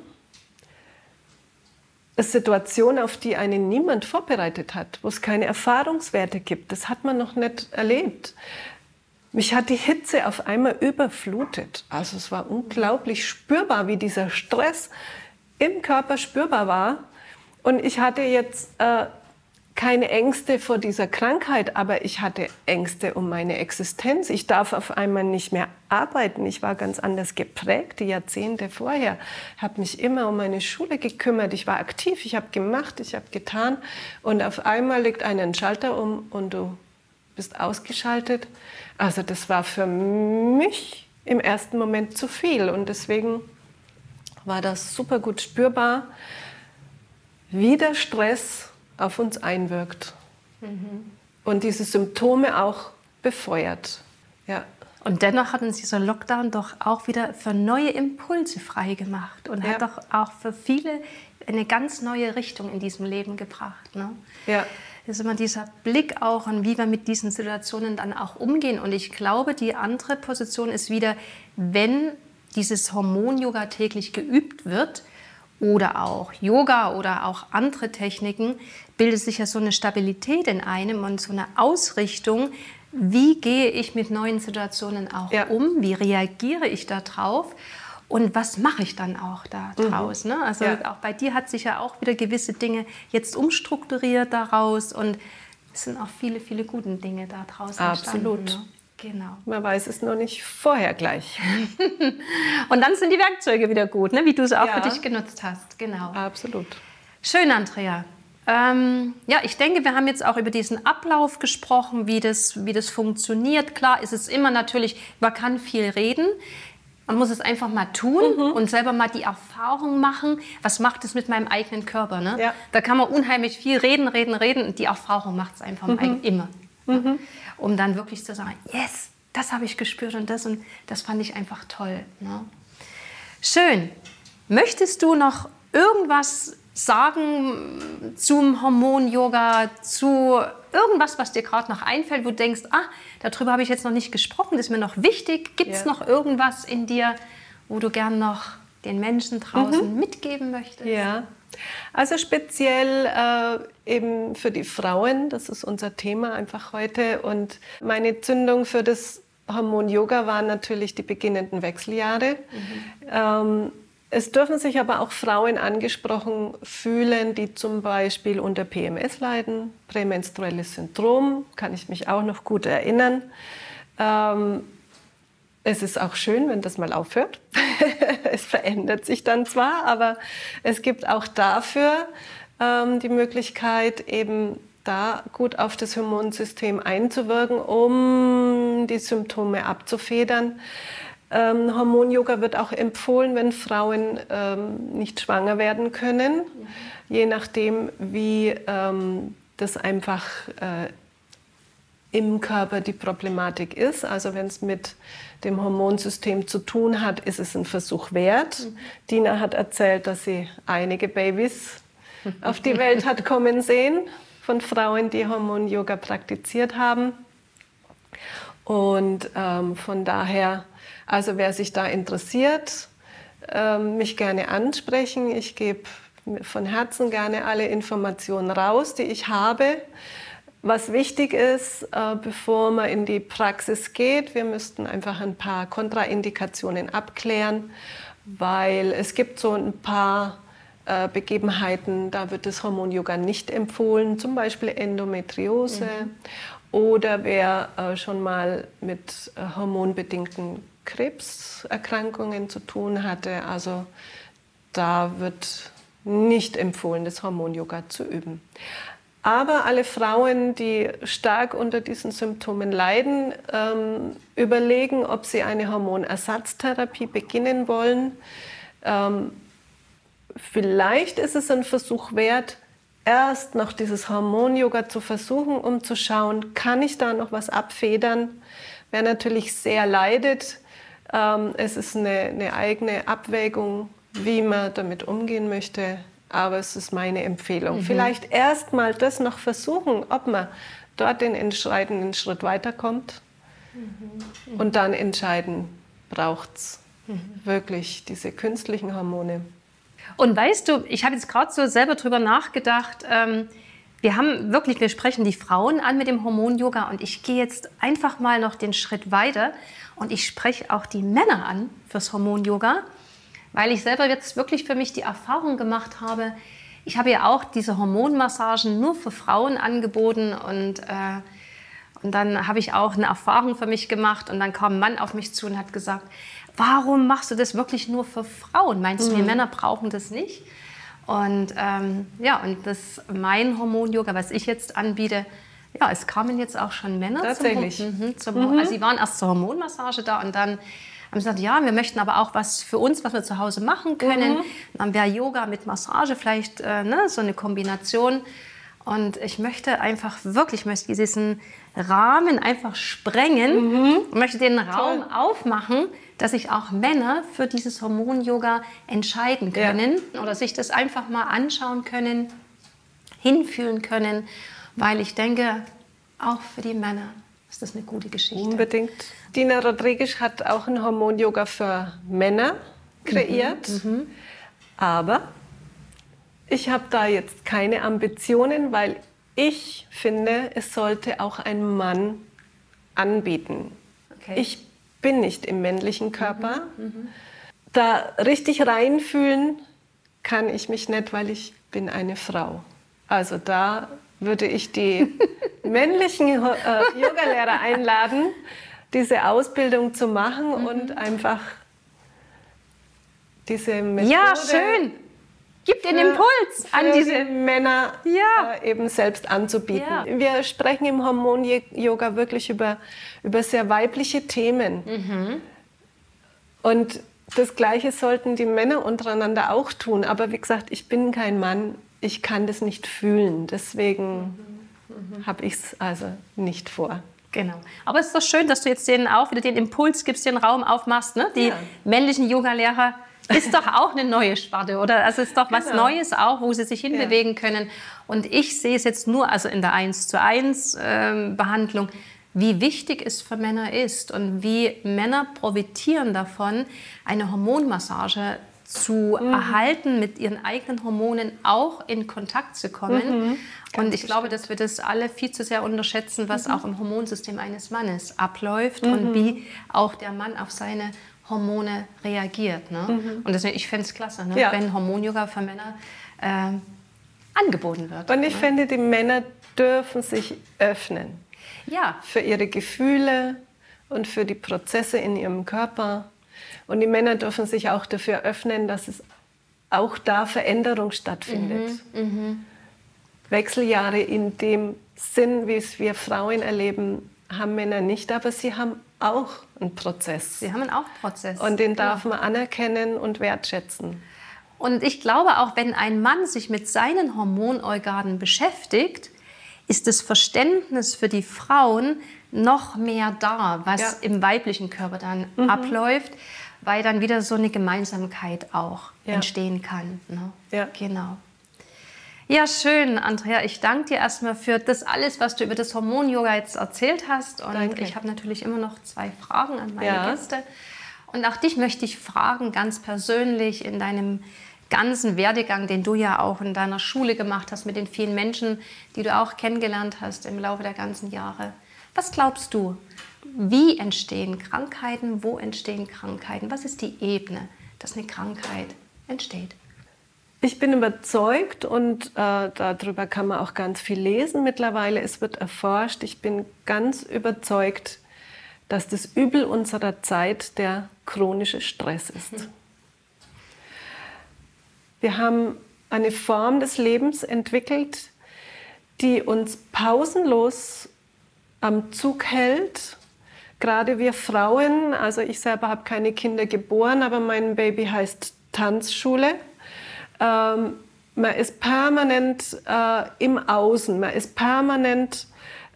[2.20, 6.72] eine Situation, auf die einen niemand vorbereitet hat, wo es keine Erfahrungswerte gibt.
[6.74, 8.36] Das hat man noch nicht erlebt.
[9.32, 11.86] Mich hat die Hitze auf einmal überflutet.
[11.88, 14.90] Also es war unglaublich spürbar, wie dieser Stress
[15.60, 17.04] im Körper spürbar war.
[17.64, 19.06] Und ich hatte jetzt äh,
[19.80, 24.30] keine Ängste vor dieser Krankheit, aber ich hatte Ängste um meine Existenz.
[24.30, 26.46] Ich darf auf einmal nicht mehr arbeiten.
[26.46, 29.18] Ich war ganz anders geprägt die Jahrzehnte vorher.
[29.56, 31.54] Ich habe mich immer um meine Schule gekümmert.
[31.54, 33.78] Ich war aktiv, ich habe gemacht, ich habe getan.
[34.22, 36.78] Und auf einmal legt einen Schalter um und du
[37.38, 38.50] bist ausgeschaltet.
[38.98, 43.40] Also das war für mich im ersten Moment zu viel und deswegen
[44.44, 46.04] war das super gut spürbar,
[47.50, 48.69] wie der Stress
[49.00, 50.14] auf uns einwirkt
[50.62, 51.12] mhm.
[51.44, 54.02] und diese Symptome auch befeuert.
[54.48, 54.64] Ja.
[55.04, 59.72] Und dennoch hat uns dieser Lockdown doch auch wieder für neue Impulse freigemacht und ja.
[59.72, 61.02] hat doch auch für viele
[61.48, 63.96] eine ganz neue Richtung in diesem Leben gebracht.
[63.96, 64.10] Ne?
[64.46, 64.66] Ja
[65.10, 68.80] ist immer dieser Blick auch an, wie wir mit diesen Situationen dann auch umgehen.
[68.80, 71.16] Und ich glaube, die andere Position ist wieder,
[71.56, 72.12] wenn
[72.56, 75.04] dieses Hormon-Yoga täglich geübt wird
[75.60, 78.56] oder auch Yoga oder auch andere Techniken,
[78.98, 82.52] bildet sich ja so eine Stabilität in einem und so eine Ausrichtung,
[82.92, 85.48] wie gehe ich mit neuen Situationen auch ja.
[85.48, 87.56] um, wie reagiere ich darauf
[88.08, 90.26] und was mache ich dann auch da draus?
[90.26, 90.32] Mhm.
[90.32, 90.44] Ne?
[90.44, 90.92] Also ja.
[90.92, 95.18] auch bei dir hat sich ja auch wieder gewisse Dinge jetzt umstrukturiert daraus und
[95.74, 98.46] es sind auch viele, viele gute Dinge da draußen Absolut.
[98.46, 98.66] Ne?
[99.02, 99.38] Genau.
[99.46, 101.40] Man weiß es nur nicht vorher gleich.
[102.70, 104.26] und dann sind die Werkzeuge wieder gut, ne?
[104.26, 104.82] wie du es auch ja.
[104.82, 105.80] für dich genutzt hast.
[105.80, 106.12] Genau.
[106.12, 106.68] Absolut.
[107.22, 108.04] Schön, Andrea.
[108.48, 112.74] Ähm, ja, ich denke, wir haben jetzt auch über diesen Ablauf gesprochen, wie das, wie
[112.74, 113.76] das funktioniert.
[113.76, 116.26] Klar ist es immer natürlich, man kann viel reden.
[117.06, 118.52] Man muss es einfach mal tun mhm.
[118.52, 122.22] und selber mal die Erfahrung machen, was macht es mit meinem eigenen Körper.
[122.22, 122.38] Ne?
[122.40, 122.54] Ja.
[122.72, 126.20] Da kann man unheimlich viel reden, reden, reden und die Erfahrung macht es einfach mhm.
[126.22, 126.48] immer.
[126.86, 127.20] Mhm.
[127.60, 131.22] Um dann wirklich zu sagen, yes, das habe ich gespürt und das und das fand
[131.22, 132.04] ich einfach toll.
[132.20, 132.46] Ne?
[133.42, 133.90] Schön.
[134.48, 140.40] Möchtest du noch irgendwas sagen zum Hormon-Yoga, zu
[140.72, 142.84] irgendwas, was dir gerade noch einfällt, wo du denkst, ah,
[143.22, 145.58] darüber habe ich jetzt noch nicht gesprochen, das ist mir noch wichtig.
[145.58, 145.88] Gibt es ja.
[145.88, 147.16] noch irgendwas in dir,
[147.68, 148.54] wo du gern noch
[148.86, 150.00] den Menschen draußen mhm.
[150.00, 150.90] mitgeben möchtest?
[150.90, 151.24] Ja,
[151.94, 153.60] also speziell äh,
[153.92, 157.22] eben für die Frauen, das ist unser Thema einfach heute.
[157.22, 162.36] Und meine Zündung für das Hormon Yoga waren natürlich die beginnenden Wechseljahre.
[162.52, 163.08] Mhm.
[163.12, 163.72] Ähm,
[164.12, 170.76] es dürfen sich aber auch Frauen angesprochen fühlen, die zum Beispiel unter PMS leiden, prämenstruelles
[170.76, 173.22] Syndrom, kann ich mich auch noch gut erinnern.
[174.00, 174.64] Ähm,
[175.70, 177.40] es ist auch schön, wenn das mal aufhört.
[178.32, 180.18] es verändert sich dann zwar, aber
[180.64, 182.08] es gibt auch dafür
[182.60, 190.60] ähm, die Möglichkeit, eben da gut auf das Hormonsystem einzuwirken, um die Symptome abzufedern.
[191.32, 196.68] Ähm, Hormon-Yoga wird auch empfohlen, wenn Frauen ähm, nicht schwanger werden können, mhm.
[197.10, 200.26] je nachdem, wie ähm, das einfach
[200.60, 200.90] äh,
[202.12, 204.06] im Körper die Problematik ist.
[204.06, 204.96] Also wenn es mit
[205.44, 208.60] dem Hormonsystem zu tun hat, ist es ein Versuch wert.
[208.60, 208.78] Mhm.
[209.12, 211.82] Dina hat erzählt, dass sie einige Babys
[212.42, 214.02] auf die Welt hat kommen sehen
[214.42, 217.14] von Frauen, die Hormon-Yoga praktiziert haben.
[218.66, 220.66] Und ähm, von daher
[221.10, 222.88] also wer sich da interessiert,
[223.52, 225.32] ähm, mich gerne ansprechen.
[225.32, 225.82] Ich gebe
[226.44, 229.82] von Herzen gerne alle Informationen raus, die ich habe.
[230.62, 235.68] Was wichtig ist, äh, bevor man in die Praxis geht, wir müssten einfach ein paar
[235.68, 237.72] Kontraindikationen abklären,
[238.26, 240.38] weil es gibt so ein paar
[240.86, 246.16] äh, Begebenheiten, da wird das Hormon-Yoga nicht empfohlen, zum Beispiel Endometriose mhm.
[246.74, 253.46] oder wer äh, schon mal mit hormonbedingten Krebserkrankungen zu tun hatte.
[253.46, 253.86] Also
[254.74, 255.72] da wird
[256.04, 258.42] nicht empfohlen, das Hormon-Yoga zu üben.
[259.30, 267.06] Aber alle Frauen, die stark unter diesen Symptomen leiden, ähm, überlegen, ob sie eine Hormonersatztherapie
[267.06, 268.18] beginnen wollen.
[268.84, 269.34] Ähm,
[270.36, 272.58] vielleicht ist es ein Versuch wert,
[273.06, 278.42] erst noch dieses Hormon-Yoga zu versuchen, um zu schauen, kann ich da noch was abfedern.
[278.90, 280.58] Wer natürlich sehr leidet,
[281.14, 286.00] ähm, es ist eine, eine eigene Abwägung, wie man damit umgehen möchte
[286.30, 287.78] aber es ist meine Empfehlung.
[287.78, 287.84] Mhm.
[287.84, 290.48] Vielleicht erst mal das noch versuchen, ob man
[290.96, 293.22] dort den entscheidenden Schritt weiterkommt
[293.74, 294.60] mhm.
[294.60, 295.68] und dann entscheiden,
[296.10, 297.20] braucht es mhm.
[297.44, 299.42] wirklich diese künstlichen Hormone.
[300.18, 303.06] Und weißt du, ich habe jetzt gerade so selber drüber nachgedacht.
[303.10, 303.48] Ähm,
[304.02, 307.70] wir haben wirklich, wir sprechen die Frauen an mit dem Hormon-Yoga und ich gehe jetzt
[307.80, 309.52] einfach mal noch den Schritt weiter
[309.96, 312.84] und ich spreche auch die Männer an fürs Hormon-Yoga
[313.54, 316.34] weil ich selber jetzt wirklich für mich die Erfahrung gemacht habe,
[316.86, 321.22] ich habe ja auch diese Hormonmassagen nur für Frauen angeboten und, äh,
[322.02, 325.00] und dann habe ich auch eine Erfahrung für mich gemacht und dann kam ein Mann
[325.00, 326.06] auf mich zu und hat gesagt,
[326.58, 328.82] warum machst du das wirklich nur für Frauen?
[328.82, 329.26] Meinst du, wir mhm.
[329.26, 330.44] Männer brauchen das nicht?
[331.06, 335.26] Und ähm, ja, und das mein Hormon-Yoga, was ich jetzt anbiete,
[335.80, 337.78] ja, es kamen jetzt auch schon Männer Tatsächlich.
[337.78, 338.60] Zum, mhm, zum, mhm.
[338.60, 340.60] Also sie waren erst zur Hormonmassage da und dann
[341.12, 343.98] haben gesagt, ja, wir möchten aber auch was für uns, was wir zu Hause machen
[343.98, 344.38] können.
[344.38, 344.44] Mhm.
[344.76, 348.22] Dann wäre Yoga mit Massage vielleicht äh, ne, so eine Kombination.
[348.86, 351.42] Und ich möchte einfach wirklich, möchte diesen
[351.76, 353.98] Rahmen einfach sprengen mhm.
[354.12, 355.12] und möchte den Raum Toll.
[355.14, 355.88] aufmachen,
[356.18, 360.22] dass sich auch Männer für dieses Hormon-Yoga entscheiden können ja.
[360.22, 362.28] oder sich das einfach mal anschauen können,
[363.22, 364.28] hinfühlen können,
[364.76, 365.64] weil ich denke,
[366.20, 367.10] auch für die Männer
[367.50, 368.44] ist das eine gute Geschichte.
[368.44, 368.92] Unbedingt.
[369.36, 372.56] Dina Rodriguez hat auch ein Hormon-Yoga für Männer
[373.06, 373.70] kreiert.
[373.84, 374.08] Mhm, mhm.
[374.78, 375.28] Aber
[376.48, 378.98] ich habe da jetzt keine Ambitionen, weil
[379.36, 382.22] ich finde, es sollte auch ein Mann
[382.96, 383.72] anbieten.
[384.18, 384.40] Okay.
[384.40, 384.66] Ich
[385.02, 386.64] bin nicht im männlichen Körper.
[386.78, 387.08] Mhm, mhm,
[387.74, 389.60] da richtig reinfühlen
[390.24, 392.64] kann ich mich nicht, weil ich bin eine Frau.
[393.08, 393.88] Also da
[394.20, 395.18] würde ich die
[395.64, 398.28] männlichen äh, Yogalehrer einladen,
[398.94, 400.66] diese Ausbildung zu machen mhm.
[400.66, 401.40] und einfach
[403.48, 404.14] diese Methode.
[404.14, 404.92] Ja, schön.
[405.66, 408.54] Gib den Impuls an diese die Männer ja.
[408.54, 409.88] äh, eben selbst anzubieten.
[409.88, 410.06] Ja.
[410.06, 412.78] Wir sprechen im Hormon-Yoga wirklich über,
[413.24, 414.84] über sehr weibliche Themen.
[414.86, 415.42] Mhm.
[416.62, 417.02] Und
[417.36, 420.04] das Gleiche sollten die Männer untereinander auch tun.
[420.04, 421.76] Aber wie gesagt, ich bin kein Mann.
[422.02, 423.48] Ich kann das nicht fühlen.
[423.48, 424.36] Deswegen
[424.88, 425.18] mhm.
[425.18, 425.26] mhm.
[425.26, 427.02] habe ich es also nicht vor.
[427.32, 427.56] Genau.
[427.86, 430.38] Aber es ist doch schön, dass du jetzt denen auch wieder den Impuls gibst, den
[430.38, 431.16] Raum aufmachst.
[431.16, 431.28] Ne?
[431.36, 431.60] Die ja.
[431.84, 432.96] männlichen Yoga-Lehrer
[433.30, 435.04] ist doch auch eine neue Sparte, oder?
[435.04, 435.84] Also es ist doch was genau.
[435.84, 437.40] Neues auch, wo sie sich hinbewegen ja.
[437.40, 437.70] können.
[438.08, 441.90] Und ich sehe es jetzt nur, also in der 1 zu 1 ähm, Behandlung,
[442.34, 446.66] wie wichtig es für Männer ist und wie Männer profitieren davon,
[447.06, 448.38] eine Hormonmassage
[448.70, 449.34] zu mhm.
[449.34, 453.30] erhalten, mit ihren eigenen Hormonen auch in Kontakt zu kommen.
[453.30, 453.38] Mhm.
[453.78, 456.54] Und ich glaube, dass wir das alle viel zu sehr unterschätzen, was mhm.
[456.54, 459.14] auch im Hormonsystem eines Mannes abläuft und mhm.
[459.16, 460.92] wie auch der Mann auf seine
[461.32, 462.70] Hormone reagiert.
[462.70, 462.86] Ne?
[462.88, 463.22] Mhm.
[463.24, 464.40] Und deswegen, ich fände es klasse, ne?
[464.40, 464.52] ja.
[464.52, 465.76] wenn Hormon-Yoga für Männer
[466.22, 466.52] äh,
[467.34, 468.12] angeboten wird.
[468.12, 468.40] Und ich ne?
[468.40, 469.24] finde, die Männer
[469.58, 471.18] dürfen sich öffnen.
[471.66, 471.98] Ja.
[472.04, 473.38] Für ihre Gefühle
[473.90, 476.06] und für die Prozesse in ihrem Körper.
[476.68, 479.04] Und die Männer dürfen sich auch dafür öffnen, dass es
[479.70, 481.82] auch da Veränderung stattfindet.
[481.94, 482.36] Mhm, mh.
[483.30, 488.80] Wechseljahre in dem Sinn, wie es wir Frauen erleben, haben Männer nicht, aber sie haben
[489.00, 489.30] auch
[489.60, 490.40] einen Prozess.
[490.40, 491.40] Sie haben auch einen Prozess.
[491.40, 492.10] Und den darf ja.
[492.10, 494.02] man anerkennen und wertschätzen.
[494.58, 499.10] Und ich glaube auch, wenn ein Mann sich mit seinen Hormonorganen beschäftigt,
[499.68, 501.98] ist das Verständnis für die Frauen
[502.32, 503.94] noch mehr da, was ja.
[504.02, 505.50] im weiblichen Körper dann mhm.
[505.50, 506.12] abläuft
[506.62, 509.16] weil dann wieder so eine Gemeinsamkeit auch ja.
[509.16, 510.02] entstehen kann.
[510.08, 510.32] Ne?
[510.52, 510.68] Ja.
[510.78, 511.18] Genau.
[512.28, 513.44] Ja, schön, Andrea.
[513.44, 517.44] Ich danke dir erstmal für das alles, was du über das Hormon-Yoga jetzt erzählt hast.
[517.44, 517.82] Und danke.
[517.82, 520.12] ich habe natürlich immer noch zwei Fragen an meine ja.
[520.12, 520.44] Gäste.
[521.08, 524.24] Und auch dich möchte ich fragen, ganz persönlich in deinem
[524.70, 528.62] ganzen Werdegang, den du ja auch in deiner Schule gemacht hast, mit den vielen Menschen,
[528.96, 531.54] die du auch kennengelernt hast im Laufe der ganzen Jahre.
[531.96, 532.78] Was glaubst du?
[533.24, 535.24] Wie entstehen Krankheiten?
[535.24, 536.52] Wo entstehen Krankheiten?
[536.52, 537.48] Was ist die Ebene,
[537.80, 538.68] dass eine Krankheit
[539.08, 539.56] entsteht?
[540.42, 545.02] Ich bin überzeugt und äh, darüber kann man auch ganz viel lesen mittlerweile.
[545.02, 546.04] Es wird erforscht.
[546.04, 548.00] Ich bin ganz überzeugt,
[548.70, 552.34] dass das Übel unserer Zeit der chronische Stress ist.
[552.34, 552.48] Mhm.
[555.02, 555.58] Wir haben
[555.90, 558.12] eine Form des Lebens entwickelt,
[559.02, 560.88] die uns pausenlos
[561.62, 562.98] am Zug hält.
[563.60, 569.36] Gerade wir Frauen, also ich selber habe keine Kinder geboren, aber mein Baby heißt Tanzschule.
[570.20, 570.76] Ähm,
[571.16, 575.28] man ist permanent äh, im Außen, man ist permanent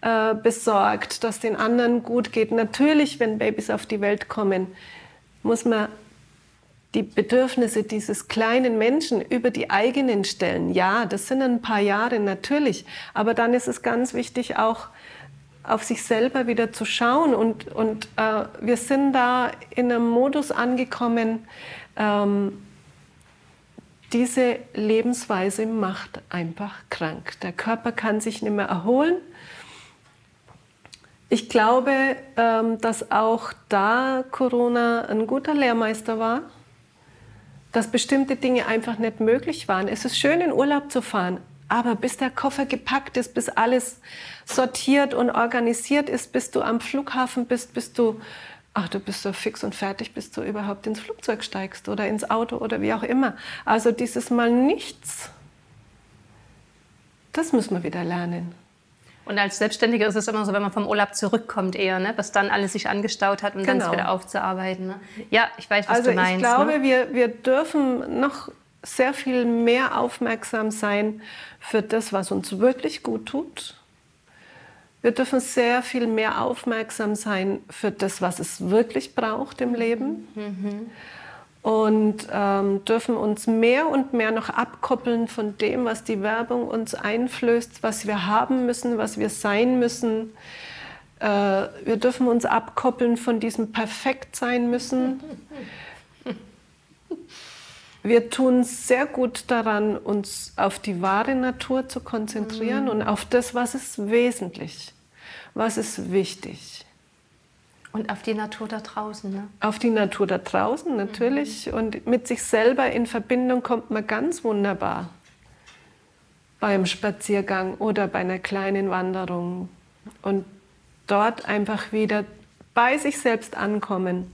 [0.01, 2.51] äh, besorgt, dass den anderen gut geht.
[2.51, 4.67] Natürlich, wenn Babys auf die Welt kommen,
[5.43, 5.89] muss man
[6.93, 10.71] die Bedürfnisse dieses kleinen Menschen über die eigenen stellen.
[10.73, 14.87] Ja, das sind ein paar Jahre natürlich, aber dann ist es ganz wichtig auch
[15.63, 20.51] auf sich selber wieder zu schauen und, und äh, wir sind da in einem Modus
[20.51, 21.47] angekommen,
[21.95, 22.65] ähm,
[24.11, 27.39] diese Lebensweise macht einfach krank.
[27.41, 29.15] Der Körper kann sich nicht mehr erholen.
[31.29, 36.43] Ich glaube, ähm, dass auch da Corona ein guter Lehrmeister war
[37.73, 39.89] dass bestimmte Dinge einfach nicht möglich waren.
[39.89, 43.99] Es ist schön, in Urlaub zu fahren, aber bis der Koffer gepackt ist, bis alles
[44.45, 48.19] sortiert und organisiert ist, bis du am Flughafen bist, bis du,
[48.73, 52.29] ach, du bist so fix und fertig, bis du überhaupt ins Flugzeug steigst oder ins
[52.29, 53.35] Auto oder wie auch immer.
[53.65, 55.29] Also dieses Mal nichts,
[57.31, 58.53] das müssen wir wieder lernen.
[59.25, 62.13] Und als Selbstständiger ist es immer so, wenn man vom Urlaub zurückkommt eher, ne?
[62.17, 63.85] was dann alles sich angestaut hat, um genau.
[63.85, 64.87] dann wieder aufzuarbeiten.
[64.87, 64.99] Ne?
[65.29, 66.33] Ja, ich weiß, was also du meinst.
[66.33, 66.83] Ich glaube, ne?
[66.83, 68.49] wir, wir dürfen noch
[68.83, 71.21] sehr viel mehr aufmerksam sein
[71.59, 73.75] für das, was uns wirklich gut tut.
[75.03, 80.27] Wir dürfen sehr viel mehr aufmerksam sein für das, was es wirklich braucht im Leben.
[80.33, 80.89] Mhm
[81.63, 86.93] und ähm, dürfen uns mehr und mehr noch abkoppeln von dem, was die Werbung uns
[86.93, 90.33] einflößt, was wir haben müssen, was wir sein müssen.
[91.19, 91.27] Äh,
[91.85, 95.21] wir dürfen uns abkoppeln von diesem perfekt sein müssen.
[98.03, 102.89] Wir tun sehr gut daran, uns auf die wahre Natur zu konzentrieren mhm.
[102.89, 104.93] und auf das, was ist wesentlich,
[105.53, 106.85] was ist wichtig.
[107.93, 109.31] Und auf die Natur da draußen.
[109.31, 109.47] Ne?
[109.61, 111.67] Auf die Natur da draußen natürlich.
[111.67, 111.73] Mhm.
[111.73, 115.09] Und mit sich selber in Verbindung kommt man ganz wunderbar
[116.59, 119.69] beim Spaziergang oder bei einer kleinen Wanderung.
[120.23, 120.43] Und
[121.07, 122.25] dort einfach wieder
[122.73, 124.31] bei sich selbst ankommen.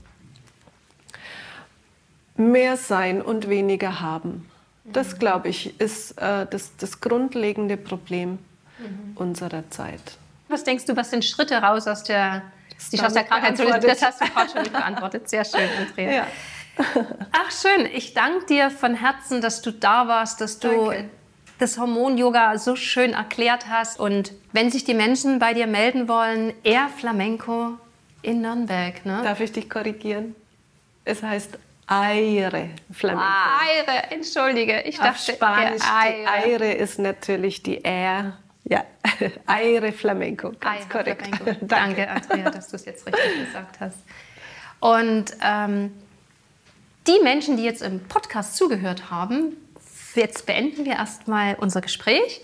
[2.36, 4.48] Mehr sein und weniger haben.
[4.84, 5.18] Das, mhm.
[5.18, 8.38] glaube ich, ist äh, das, das grundlegende Problem
[8.78, 9.16] mhm.
[9.16, 10.00] unserer Zeit.
[10.48, 12.42] Was denkst du, was sind Schritte raus aus der
[12.88, 15.28] sich aus der Krankheit zu Das hast du gerade schon beantwortet.
[15.28, 16.10] Sehr schön, Andrea.
[16.10, 16.26] Ja.
[17.32, 17.86] Ach, schön.
[17.92, 21.10] Ich danke dir von Herzen, dass du da warst, dass du danke.
[21.58, 24.00] das Hormon-Yoga so schön erklärt hast.
[24.00, 27.72] Und wenn sich die Menschen bei dir melden wollen, eher Flamenco
[28.22, 29.04] in Nürnberg.
[29.04, 29.20] Ne?
[29.22, 30.34] Darf ich dich korrigieren?
[31.04, 31.58] Es heißt
[31.90, 33.26] Eire Flamenco.
[33.26, 34.82] Eire, entschuldige.
[34.82, 36.28] Ich dachte, Spanisch, Eire.
[36.28, 38.84] Eire ist natürlich die R ja,
[39.46, 41.26] Aire Flamenco, ganz Aire korrekt.
[41.26, 41.44] Flamenco.
[41.66, 42.06] Danke.
[42.06, 43.98] Danke, Andrea, dass du es jetzt richtig gesagt hast.
[44.78, 45.92] Und ähm,
[47.08, 49.56] die Menschen, die jetzt im Podcast zugehört haben,
[50.14, 52.40] jetzt beenden wir erstmal unser Gespräch.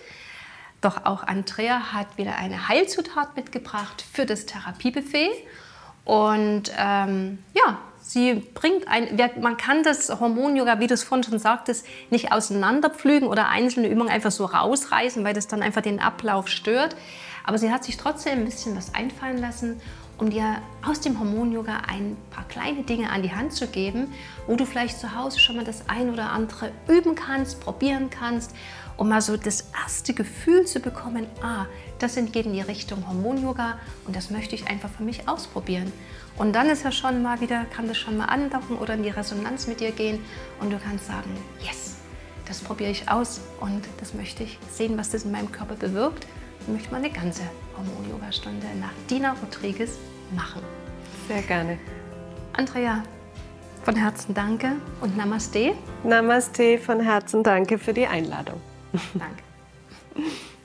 [0.81, 5.31] Doch auch Andrea hat wieder eine Heilzutat mitgebracht für das Therapiebuffet.
[6.05, 7.79] Und ähm, ja,
[8.09, 13.27] Sie bringt ein, man kann das Hormon-Yoga, wie du es vorhin schon sagtest, nicht auseinanderpflügen
[13.27, 16.95] oder einzelne Übungen einfach so rausreißen, weil das dann einfach den Ablauf stört.
[17.43, 19.81] Aber sie hat sich trotzdem ein bisschen was einfallen lassen,
[20.19, 24.15] um dir aus dem Hormon-Yoga ein paar kleine Dinge an die Hand zu geben,
[24.47, 28.55] wo du vielleicht zu Hause schon mal das ein oder andere üben kannst, probieren kannst,
[28.97, 31.67] um mal so das erste Gefühl zu bekommen, ah,
[31.99, 35.93] das geht in die Richtung Hormon-Yoga und das möchte ich einfach für mich ausprobieren.
[36.37, 39.11] Und dann ist ja schon mal wieder, kann das schon mal andocken oder in die
[39.11, 40.19] Resonanz mit dir gehen
[40.61, 41.31] und du kannst sagen,
[41.61, 41.97] yes,
[42.47, 46.27] das probiere ich aus und das möchte ich sehen, was das in meinem Körper bewirkt.
[46.61, 47.43] Ich möchte mal eine ganze
[47.77, 49.99] Hormon-Yoga-Stunde nach Dina Rodriguez
[50.35, 50.63] machen.
[51.29, 51.79] Sehr gerne.
[52.53, 53.03] Andrea,
[53.85, 55.75] von Herzen danke und Namaste.
[56.03, 58.61] Namaste, von Herzen danke für die Einladung.
[59.15, 59.43] Danke.